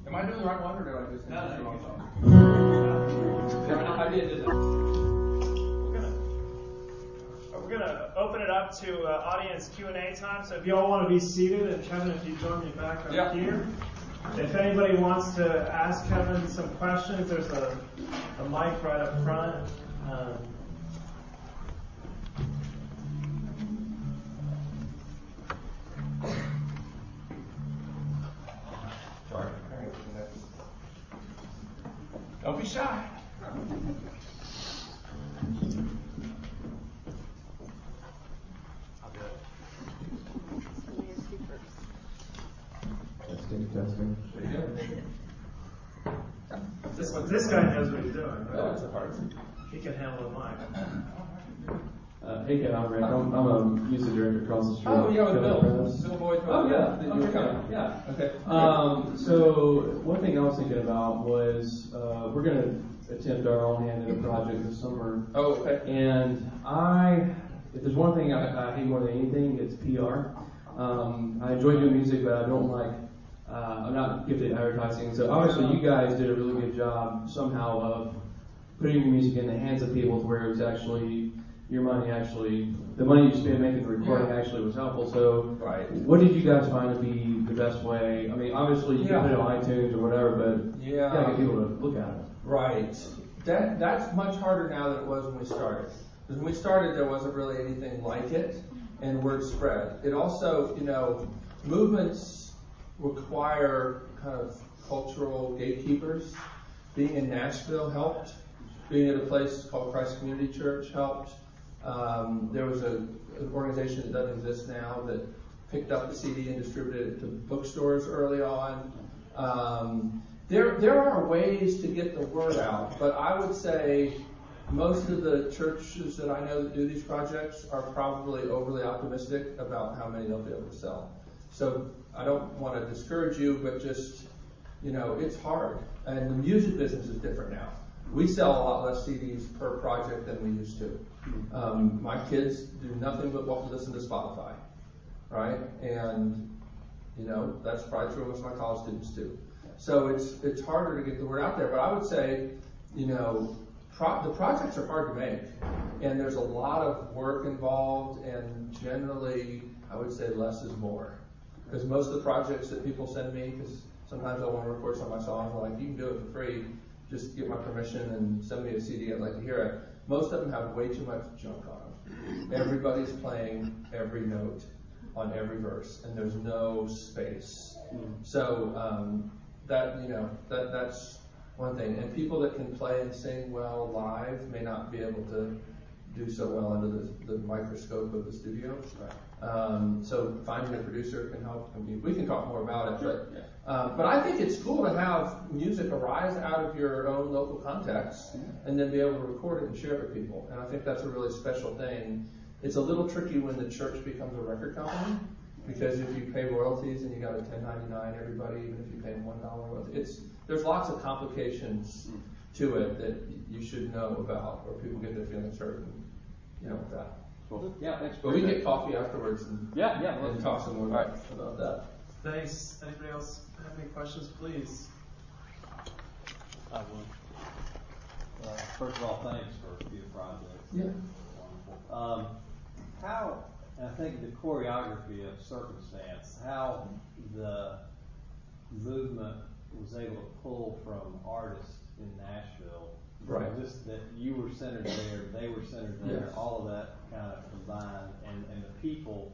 [0.08, 1.28] Am I doing the right one, or did I just?
[1.28, 1.78] No, no, the wrong
[3.68, 4.00] you're song?
[4.00, 4.46] I did.
[4.46, 6.14] We're gonna,
[7.52, 10.46] we're gonna open it up to uh, audience Q and A time.
[10.46, 13.04] So if you all want to be seated, and Kevin, if you join me back
[13.04, 13.34] up Yeah.
[13.34, 13.66] here.
[14.36, 17.78] If anybody wants to ask Kevin some questions, there's a,
[18.40, 19.68] a mic right up front.
[20.10, 20.38] Um,
[32.58, 33.04] Don't be shy.
[43.26, 44.16] Testing, testing.
[44.34, 46.12] There you go.
[46.96, 48.46] this one, this guy knows what he's doing.
[48.52, 48.72] Oh, Right?
[48.74, 49.14] it's a hard.
[49.72, 51.78] He can handle the mic.
[52.24, 53.02] Uh, hey, Ken, I'm Rick.
[53.04, 54.88] I'm, I'm a music director across the street.
[54.88, 55.60] Oh, yeah, with Bill.
[55.62, 56.42] Bill.
[56.48, 56.96] Oh, yeah.
[56.96, 57.70] That you were Okay, coming.
[57.70, 58.00] Yeah.
[58.10, 58.32] Okay.
[58.46, 63.64] Um, so one thing I was thinking about was uh, we're going to attempt our
[63.66, 65.80] own hand at a project this summer, Oh, okay.
[65.90, 67.30] and I,
[67.74, 70.28] if there's one thing I, I hate more than anything, it's PR.
[70.80, 72.92] Um, I enjoy doing music, but I don't like.
[73.50, 77.30] Uh, I'm not gifted at advertising, so obviously you guys did a really good job
[77.30, 78.14] somehow of
[78.78, 81.32] putting your music in the hands of people to where it was actually
[81.70, 85.10] your money actually the money you spend making the recording actually was helpful.
[85.10, 85.90] So Right.
[85.92, 88.30] what did you guys find to be the best way?
[88.30, 89.20] I mean, obviously you Yeah.
[89.20, 91.12] can put it on iTunes or whatever, but you Yeah.
[91.12, 92.24] gotta get people to look at it.
[92.44, 92.96] Right.
[93.44, 95.90] That that's much harder now than it was when we started.
[96.26, 98.62] Because when we started, there wasn't really anything like it,
[99.00, 100.00] and word spread.
[100.02, 101.26] It also, you know,
[101.64, 102.52] movements
[102.98, 106.34] require kind of cultural gatekeepers.
[106.96, 108.34] Being in Nashville helped.
[108.90, 111.32] Being at a place called Christ Community Church helped.
[111.84, 113.18] Um, there was an
[113.52, 115.26] organization that doesn't exist now that
[115.70, 118.92] picked up the CD and distributed it to bookstores early on.
[119.36, 124.14] Um, there, there are ways to get the word out, but I would say
[124.70, 129.48] most of the churches that I know that do these projects are probably overly optimistic
[129.58, 131.10] about how many they'll be able to sell.
[131.50, 134.24] So I don't want to discourage you, but just,
[134.82, 135.78] you know, it's hard.
[136.06, 137.68] And the music business is different now.
[138.12, 140.98] We sell a lot less CDs per project than we used to.
[141.52, 144.52] Um, my kids do nothing but what listen to Spotify,
[145.30, 145.58] right?
[145.82, 146.48] And
[147.18, 149.38] you know, that's probably true of most of my college students too.
[149.76, 151.68] So it's it's harder to get the word out there.
[151.68, 152.50] But I would say,
[152.94, 153.56] you know,
[153.92, 155.40] pro- the projects are hard to make,
[156.02, 161.18] and there's a lot of work involved, and generally, I would say less is more.
[161.64, 164.96] Because most of the projects that people send me, because sometimes I want to record
[164.96, 166.64] some of my songs, I'm like, you can do it for free,
[167.10, 169.12] just get my permission and send me a CD.
[169.12, 169.97] I'd like to hear it.
[170.08, 172.52] Most of them have way too much junk on them.
[172.54, 174.64] Everybody's playing every note
[175.14, 177.76] on every verse, and there's no space.
[178.22, 179.30] So um,
[179.66, 181.18] that you know that that's
[181.56, 181.98] one thing.
[181.98, 185.60] And people that can play and sing well live may not be able to
[186.14, 188.80] do so well under the, the microscope of the studio.
[189.42, 191.72] Um, so finding a producer can help.
[191.76, 194.82] I mean, we can talk more about it, but uh, but I think it's cool
[194.84, 198.34] to have music arise out of your own local context
[198.64, 200.48] and then be able to record it and share it with people.
[200.50, 202.28] And I think that's a really special thing.
[202.62, 205.18] It's a little tricky when the church becomes a record company
[205.66, 209.12] because if you pay royalties and you got a 1099 everybody, even if you pay
[209.20, 212.08] one dollar royalty, it's there's lots of complications
[212.54, 213.16] to it that
[213.50, 216.04] you should know about, or people get their feelings hurt, and
[216.62, 217.27] you know with that.
[217.48, 217.74] Cool.
[217.80, 218.16] Yeah, thanks.
[218.22, 220.24] But we get coffee afterwards and, Yeah, yeah.
[220.24, 221.14] and talk some more All right.
[221.32, 221.84] about that.
[222.22, 222.82] Thanks.
[222.86, 224.88] Anybody else have any questions, please?
[226.72, 228.44] I will.
[228.44, 230.62] Uh, first of all, thanks for your project.
[230.72, 230.84] Yeah.
[231.40, 231.96] Wonderful.
[231.96, 232.26] Um,
[233.00, 233.44] how,
[233.82, 236.88] I think the choreography of circumstance, how
[237.34, 237.78] the
[238.70, 239.36] movement
[239.72, 242.90] was able to pull from artists in Nashville.
[243.26, 243.60] Right.
[243.60, 246.34] Just that you were centered there, they were centered there, Yes.
[246.36, 249.32] all of that kind of combined, and, and the people,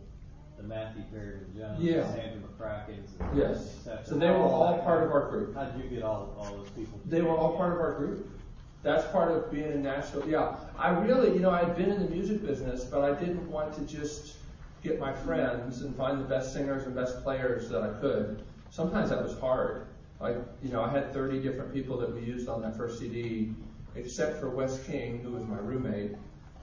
[0.57, 2.12] the Matthew Perryman Jones, Yeah.
[2.12, 3.87] Sandra McCracken's, and Yes.
[4.05, 5.55] So they were all part of our group.
[5.55, 6.99] How did you get all, all those people?
[7.07, 8.28] They were all part of our group.
[8.82, 10.28] That's part of being in Nashville.
[10.28, 13.74] Yeah, I really, you know, I'd been in the music business, but I didn't want
[13.76, 14.37] to just
[14.82, 18.43] get my friends and find the best singers and best players that I could.
[18.70, 19.87] Sometimes that was hard.
[20.20, 23.55] Like, you know, I had 30 different people that we used on that first CD,
[23.97, 26.12] except for Wes King, who was my roommate.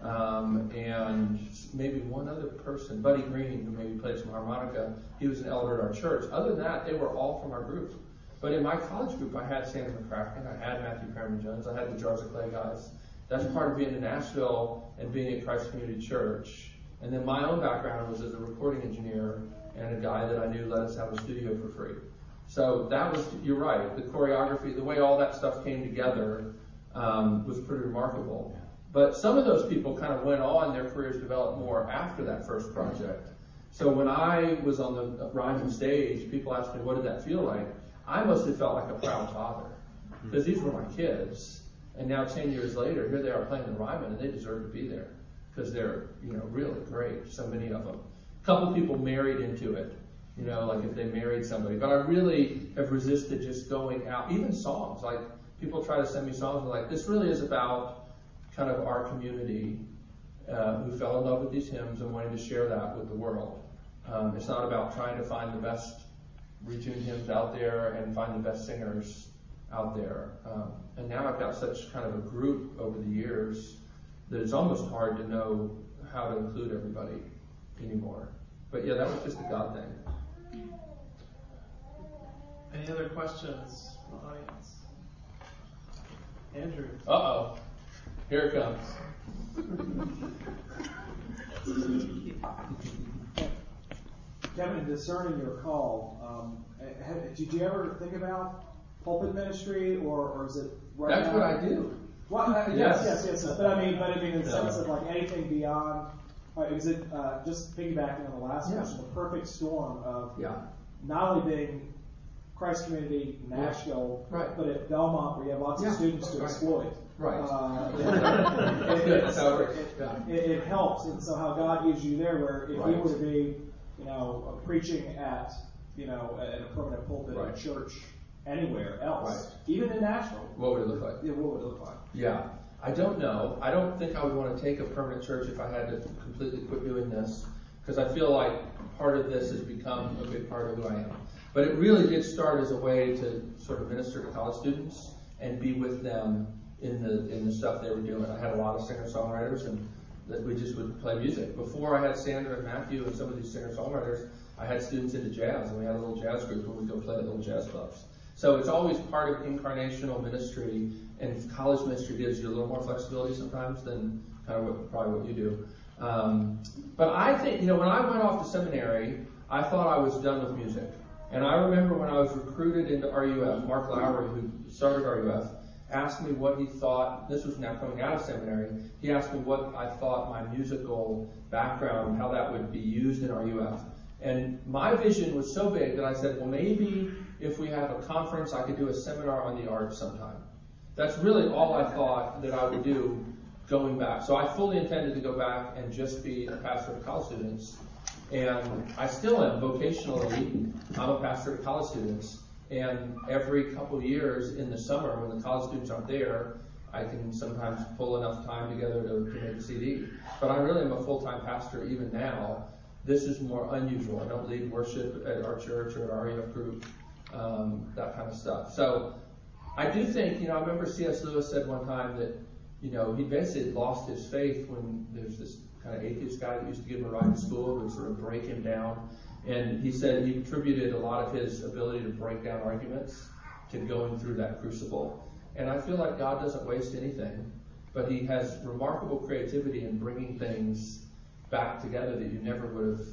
[0.01, 1.39] Um, and
[1.73, 5.79] maybe one other person, Buddy Green, who maybe played some harmonica, he was an elder
[5.79, 6.25] at our church.
[6.31, 8.01] Other than that, they were all from our group.
[8.39, 11.79] But in my college group, I had Sandra McCracken, I had Matthew Perryman Jones, I
[11.79, 12.89] had the Jars of Clay guys.
[13.29, 16.71] That's part of being in Nashville and being at Christ Community Church.
[17.01, 19.43] And then my own background was as a recording engineer
[19.77, 21.95] and a guy that I knew let us have a studio for free.
[22.47, 26.55] So that was, you're right, the choreography, the way all that stuff came together
[26.95, 28.57] um, was pretty remarkable.
[28.91, 32.45] But some of those people kind of went on, their careers developed more after that
[32.45, 33.29] first project.
[33.71, 37.41] So when I was on the Ryman stage, people asked me, what did that feel
[37.41, 37.67] like?
[38.05, 39.69] I must have felt like a proud father.
[40.23, 41.61] Because these were my kids.
[41.97, 44.69] And now 10 years later, here they are playing the Ryman, and they deserve to
[44.69, 45.07] be there.
[45.53, 47.99] Because they're, you know, really great, so many of them.
[48.41, 49.93] A couple people married into it,
[50.37, 51.77] you know, like if they married somebody.
[51.77, 55.03] But I really have resisted just going out, even songs.
[55.03, 55.19] Like
[55.61, 58.07] people try to send me songs, and like, this really is about
[58.55, 59.79] kind of our community
[60.51, 63.15] uh, who fell in love with these hymns and wanting to share that with the
[63.15, 63.63] world.
[64.11, 66.01] Um, it's not about trying to find the best
[66.67, 69.27] retuned hymns out there and find the best singers
[69.71, 70.31] out there.
[70.45, 73.77] Um, and now I've got such kind of a group over the years
[74.29, 75.77] that it's almost hard to know
[76.11, 77.21] how to include everybody
[77.81, 78.27] anymore.
[78.71, 80.63] But yeah, that was just a God thing.
[82.73, 83.90] Any other questions?
[86.55, 86.87] Andrew?
[87.07, 87.57] Uh oh.
[88.29, 88.81] Here it comes.
[94.55, 96.65] Kevin, in discerning your call, um,
[97.05, 98.65] had, did you ever think about
[99.03, 101.33] pulpit ministry, or, or is it right That's now?
[101.33, 101.97] what I do.
[102.29, 103.01] Well, uh, Yes.
[103.03, 103.57] yes, yes, yes.
[103.57, 104.61] But I mean, but I mean, in the Yeah.
[104.61, 106.07] sense of like anything beyond,
[106.57, 108.77] uh, is it uh, just piggybacking on the last Yeah.
[108.77, 110.55] question, the perfect storm of Yeah.
[111.07, 111.93] not only being
[112.61, 114.55] Christ Community Nashville, Right.
[114.55, 115.89] but at Belmont where you have lots Yeah.
[115.89, 116.43] of students to Right.
[116.43, 116.93] exploit.
[117.17, 117.39] Right.
[117.41, 119.17] Uh, it, it, good.
[119.17, 119.77] it's- That works.
[120.27, 122.95] it- it, helps, and so how God used you there, where if Right.
[122.95, 123.55] you were to be,
[123.97, 125.51] you know, preaching at,
[125.97, 127.47] you know, at a permanent pulpit Right.
[127.49, 128.05] at a church
[128.45, 129.53] anywhere else, Right.
[129.65, 131.15] even in Nashville, What would it look like?
[131.23, 131.97] yeah, what would it look like?
[132.13, 132.43] Yeah,
[132.83, 133.57] I don't know.
[133.59, 136.07] I don't think I would want to take a permanent church if I had to
[136.21, 137.43] completely quit doing this,
[137.81, 138.51] because I feel like
[138.99, 141.11] part of this has become a big part of who I am.
[141.53, 145.11] But it really did start as a way to sort of minister to college students
[145.39, 146.47] and be with them
[146.81, 148.25] in the in the stuff they were doing.
[148.25, 149.87] I had a lot of singer songwriters, and
[150.27, 151.55] that we just would play music.
[151.55, 155.13] Before I had Sandra and Matthew and some of these singer songwriters, I had students
[155.13, 157.41] into jazz, and we had a little jazz group where we'd go play at little
[157.41, 158.05] jazz clubs.
[158.35, 162.81] So it's always part of incarnational ministry, and college ministry gives you a little more
[162.81, 165.67] flexibility sometimes than kind of what, probably what you do.
[165.99, 166.59] Um,
[166.95, 170.15] but I think, you know, when I went off to seminary, I thought I was
[170.23, 170.89] done with music.
[171.31, 175.49] And I remember when I was recruited into RUF, Mark Lowrey, who started RUF,
[175.89, 178.69] asked me what he thought, this was now coming out of seminary,
[179.01, 183.31] he asked me what I thought my musical background, how that would be used in
[183.31, 183.81] RUF.
[184.21, 188.01] And my vision was so big that I said, well, maybe if we have a
[188.03, 190.35] conference, I could do a seminar on the arts sometime.
[190.95, 193.25] That's really all I thought that I would do
[193.67, 194.21] going back.
[194.21, 197.77] So I fully intended to go back and just be a pastor of college students.
[198.31, 200.71] And I still am vocationally.
[200.97, 202.39] I'm a pastor to college students.
[202.69, 206.57] And every couple of years in the summer, when the college students aren't there,
[206.93, 210.05] I can sometimes pull enough time together to, to make a CD.
[210.39, 212.67] But I really am a full-time pastor even now.
[213.03, 214.21] This is more unusual.
[214.21, 216.85] I don't lead worship at our church or at our RUF group,
[217.33, 218.73] um, that kind of stuff.
[218.73, 219.15] So
[219.75, 221.23] I do think, you know, I remember C.S.
[221.23, 222.37] Lewis said one time that,
[222.81, 226.67] you know, he basically lost his faith when there's this kind of atheist guy that
[226.67, 229.09] used to give him a ride to school and sort of break him down.
[229.47, 233.27] And he said he attributed a lot of his ability to break down arguments
[233.71, 235.31] to going through that crucible.
[235.55, 237.51] And I feel like God doesn't waste anything,
[237.93, 241.05] but he has remarkable creativity in bringing things
[241.49, 243.07] back together that you never would have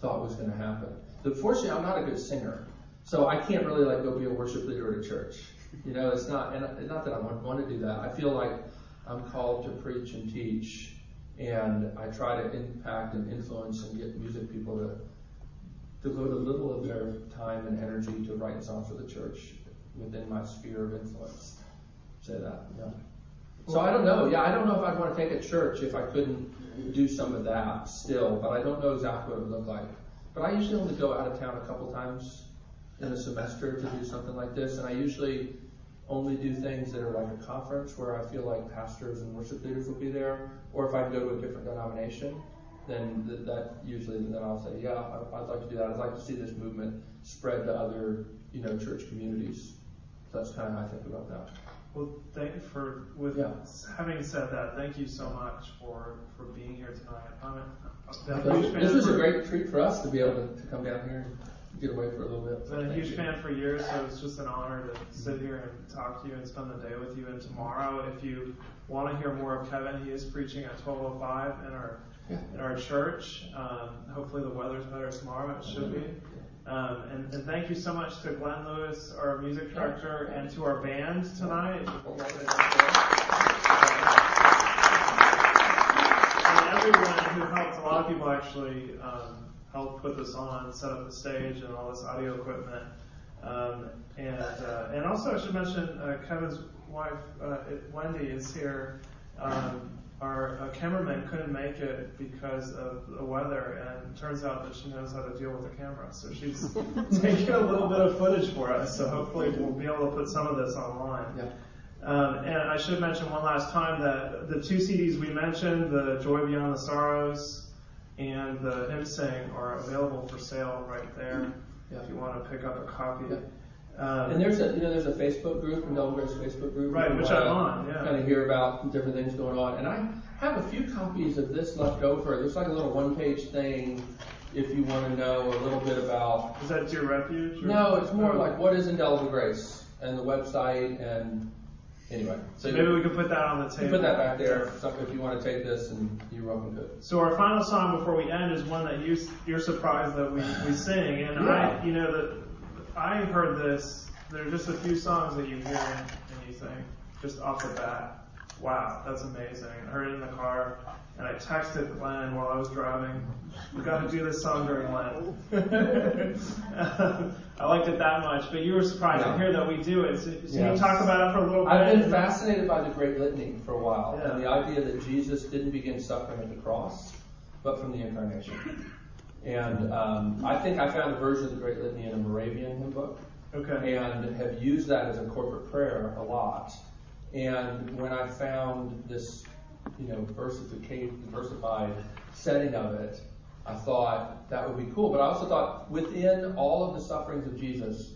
[0.00, 0.88] thought was going to happen.
[1.24, 2.66] Unfortunately, I'm not a good singer,
[3.04, 5.36] so I can't really like go be a worship leader at a church.
[5.84, 8.00] You know, it's not, and not that I want, want to do that.
[8.00, 8.52] I feel like
[9.06, 10.95] I'm called to preach and teach,
[11.38, 14.98] and I try to impact and influence and get music people to
[16.08, 19.54] devote a little of their time and energy to writing songs for the church
[19.94, 21.58] within my sphere of influence.
[22.22, 22.90] Say that, yeah.
[23.68, 24.26] So I don't know.
[24.26, 27.08] Yeah, I don't know if I'd want to take a church if I couldn't do
[27.08, 29.88] some of that still, but I don't know exactly what it would look like.
[30.34, 32.44] But I usually only go out of town a couple times
[33.00, 35.56] in a semester to do something like this, and I usually
[36.08, 39.64] only do things that are like a conference where I feel like pastors and worship
[39.64, 42.40] leaders will be there, or if I go to a different denomination,
[42.86, 45.86] then th- that usually then I'll say, yeah, I- I'd like to do that.
[45.90, 49.72] I'd like to see this movement spread to other, you know, church communities.
[50.30, 51.48] So that's kind of how I think about that.
[51.94, 53.50] Well, thank you for with Yeah.
[53.96, 57.30] having said that, thank you so much for for being here tonight.
[57.42, 57.64] I'm a,
[58.32, 60.60] I'm a huge fan This was a great treat for us to be able to,
[60.60, 61.38] to come down here and
[61.80, 62.58] get away for a little bit.
[62.64, 63.16] I've been a Thank huge you.
[63.16, 66.34] fan for years, so it's just an honor to sit here and talk to you
[66.34, 67.26] and spend the day with you.
[67.28, 68.56] And tomorrow, if you
[68.88, 71.98] want to hear more of Kevin, he is preaching at 12:05 in our
[72.30, 72.38] Yeah.
[72.54, 73.44] in our church.
[73.54, 75.56] Um, hopefully, the weather's better tomorrow.
[75.58, 76.04] It should be.
[76.68, 80.64] Um, and, and thank you so much to Glenn Lewis, our music director, and to
[80.64, 81.86] our band tonight.
[85.36, 87.78] And everyone who helped.
[87.78, 89.44] A lot of people actually um,
[89.76, 92.82] helped put this on, set up the stage, and all this audio equipment.
[93.42, 97.58] Um, and uh, and also, I should mention uh, Kevin's wife, uh,
[97.92, 99.02] Wendy, is here.
[99.38, 99.90] Um,
[100.22, 104.74] our uh, cameraman couldn't make it because of the weather, and it turns out that
[104.74, 106.08] she knows how to deal with the camera.
[106.10, 106.74] So she's
[107.20, 108.96] taking a little bit of footage for us.
[108.96, 111.26] So hopefully, we'll be able to put some of this online.
[111.36, 111.50] Yeah.
[112.02, 116.18] Um, and I should mention one last time that the two CDs we mentioned, the
[116.22, 117.65] Joy Beyond the Sorrows
[118.18, 121.52] and the Hymn Sing, are available for sale right there
[121.92, 121.98] Yeah.
[122.00, 123.26] if you want to pick up a copy.
[123.30, 123.36] Yeah.
[123.98, 127.30] Um, And there's a you know there's a Facebook group, Delaware Facebook group, Right, which
[127.30, 128.04] I'm uh, on, yeah.
[128.04, 130.06] Kind of hear about different things going on, and I
[130.38, 132.36] have a few copies of this left over.
[132.36, 134.02] There's like a little one-page thing
[134.54, 136.56] if you want to know a little bit about.
[136.62, 137.62] is that your refuge?
[137.62, 141.50] or- No, it's more like what is indelible grace and the website and
[142.10, 142.38] anyway.
[142.56, 143.90] So maybe we could put that on the table.
[143.90, 146.82] put that back there so if you want to take this, and you're welcome to
[146.82, 147.04] it.
[147.04, 150.40] So our final song before we end is one that you you're surprised that we,
[150.68, 152.42] we sing, and I you know that
[152.96, 154.10] I heard this.
[154.30, 156.72] There are just a few songs that you hear and you think
[157.22, 158.26] just off the bat,
[158.60, 159.68] wow, that's amazing.
[159.68, 160.78] I heard it in the car,
[161.18, 163.24] and I texted Glenn while I was driving.
[163.74, 165.34] We've got to do this song during Lent.
[167.58, 170.18] I liked it that much, but you were surprised to hear that we do it.
[170.18, 170.52] So, so Yes.
[170.54, 171.72] you talk about it for a little bit.
[171.72, 174.32] I've been fascinated by the Great Litany for a while, Yeah.
[174.32, 177.16] and the idea that Jesus didn't begin suffering at the cross,
[177.62, 178.90] but from the incarnation.
[179.44, 182.78] And um, I think I found a version of the Great Litany in a Moravian
[182.78, 183.18] hymn book,
[183.54, 183.96] Okay.
[183.96, 186.72] and have used that as a corporate prayer a lot.
[187.32, 189.44] And when I found this,
[189.98, 191.92] you know, versifica- versified
[192.32, 193.20] setting of it,
[193.64, 195.10] I thought that would be cool.
[195.10, 198.12] But I also thought within all of the sufferings of Jesus,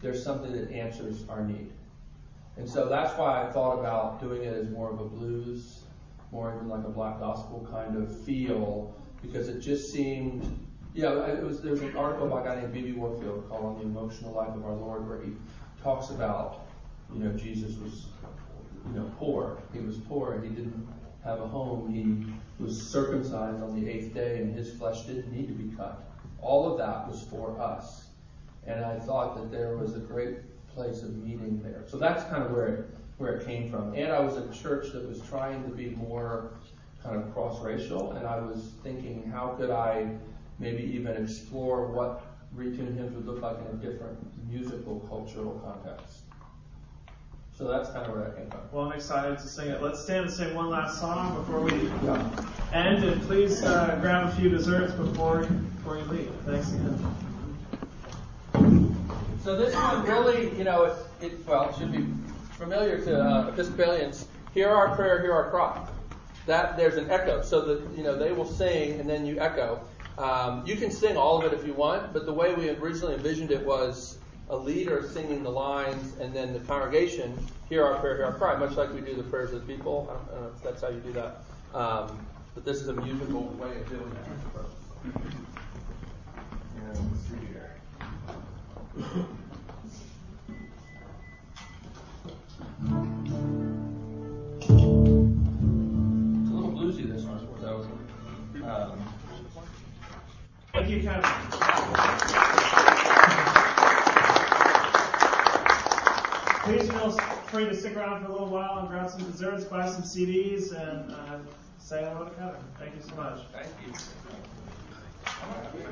[0.00, 1.72] there's something that answers our need.
[2.56, 5.82] And so that's why I thought about doing it as more of a blues,
[6.30, 10.58] more even like a black gospel kind of feel, because it just seemed,
[10.94, 12.92] yeah, it was, there's an article by a guy named B.B.
[12.92, 15.32] Warfield called On the Emotional Life of Our Lord, where he
[15.82, 16.66] talks about,
[17.12, 18.06] you know, Jesus was,
[18.86, 19.58] you know, poor.
[19.72, 20.86] He was poor and he didn't
[21.24, 21.92] have a home.
[21.92, 26.04] He was circumcised on the eighth day and his flesh didn't need to be cut.
[26.40, 28.06] All of that was for us.
[28.66, 30.36] And I thought that there was a great
[30.74, 31.82] place of meeting there.
[31.86, 32.84] So that's kind of where it,
[33.18, 33.94] where it came from.
[33.94, 36.52] And I was at a church that was trying to be more
[37.02, 40.08] kind of cross-racial, and I was thinking, how could I
[40.58, 42.24] maybe even explore what
[42.56, 44.18] retune hymns would look like in a different
[44.48, 46.20] musical, cultural context.
[47.56, 48.60] So that's kind of where that came from.
[48.72, 49.80] Well, I'm excited to sing it.
[49.80, 51.70] Let's stand and sing one last song before we
[52.04, 52.30] Yeah.
[52.72, 56.32] end, and please uh, grab a few desserts before before you leave.
[56.44, 56.98] Thanks again.
[59.44, 62.04] So this one really, you know, it, it well, it should be
[62.56, 64.26] familiar to uh, Episcopalians.
[64.52, 65.86] Hear our prayer, hear our cry.
[66.46, 69.80] That there's an echo, so that you know they will sing and then you echo.
[70.18, 73.14] Um, you can sing all of it if you want, but the way we originally
[73.14, 74.18] envisioned it was
[74.50, 77.36] a leader singing the lines and then the congregation
[77.68, 80.08] hear our prayer, hear our cry, much like we do the prayers of the people.
[80.10, 81.42] I don't, I don't know if that's how you do that,
[81.74, 84.28] um, but this is a musical way of doing that.
[86.76, 87.76] And let's see here.
[94.60, 97.88] It's a little bluesy this one, so.
[98.64, 99.02] Um,
[100.72, 102.33] Thank you, Kevin.
[106.64, 109.86] Please feel free to stick around for a little while and grab some desserts, buy
[109.86, 111.38] some CDs, and uh,
[111.78, 112.54] say hello to Kevin.
[112.78, 113.40] Thank you so much.
[113.52, 113.68] thank
[115.76, 115.84] you.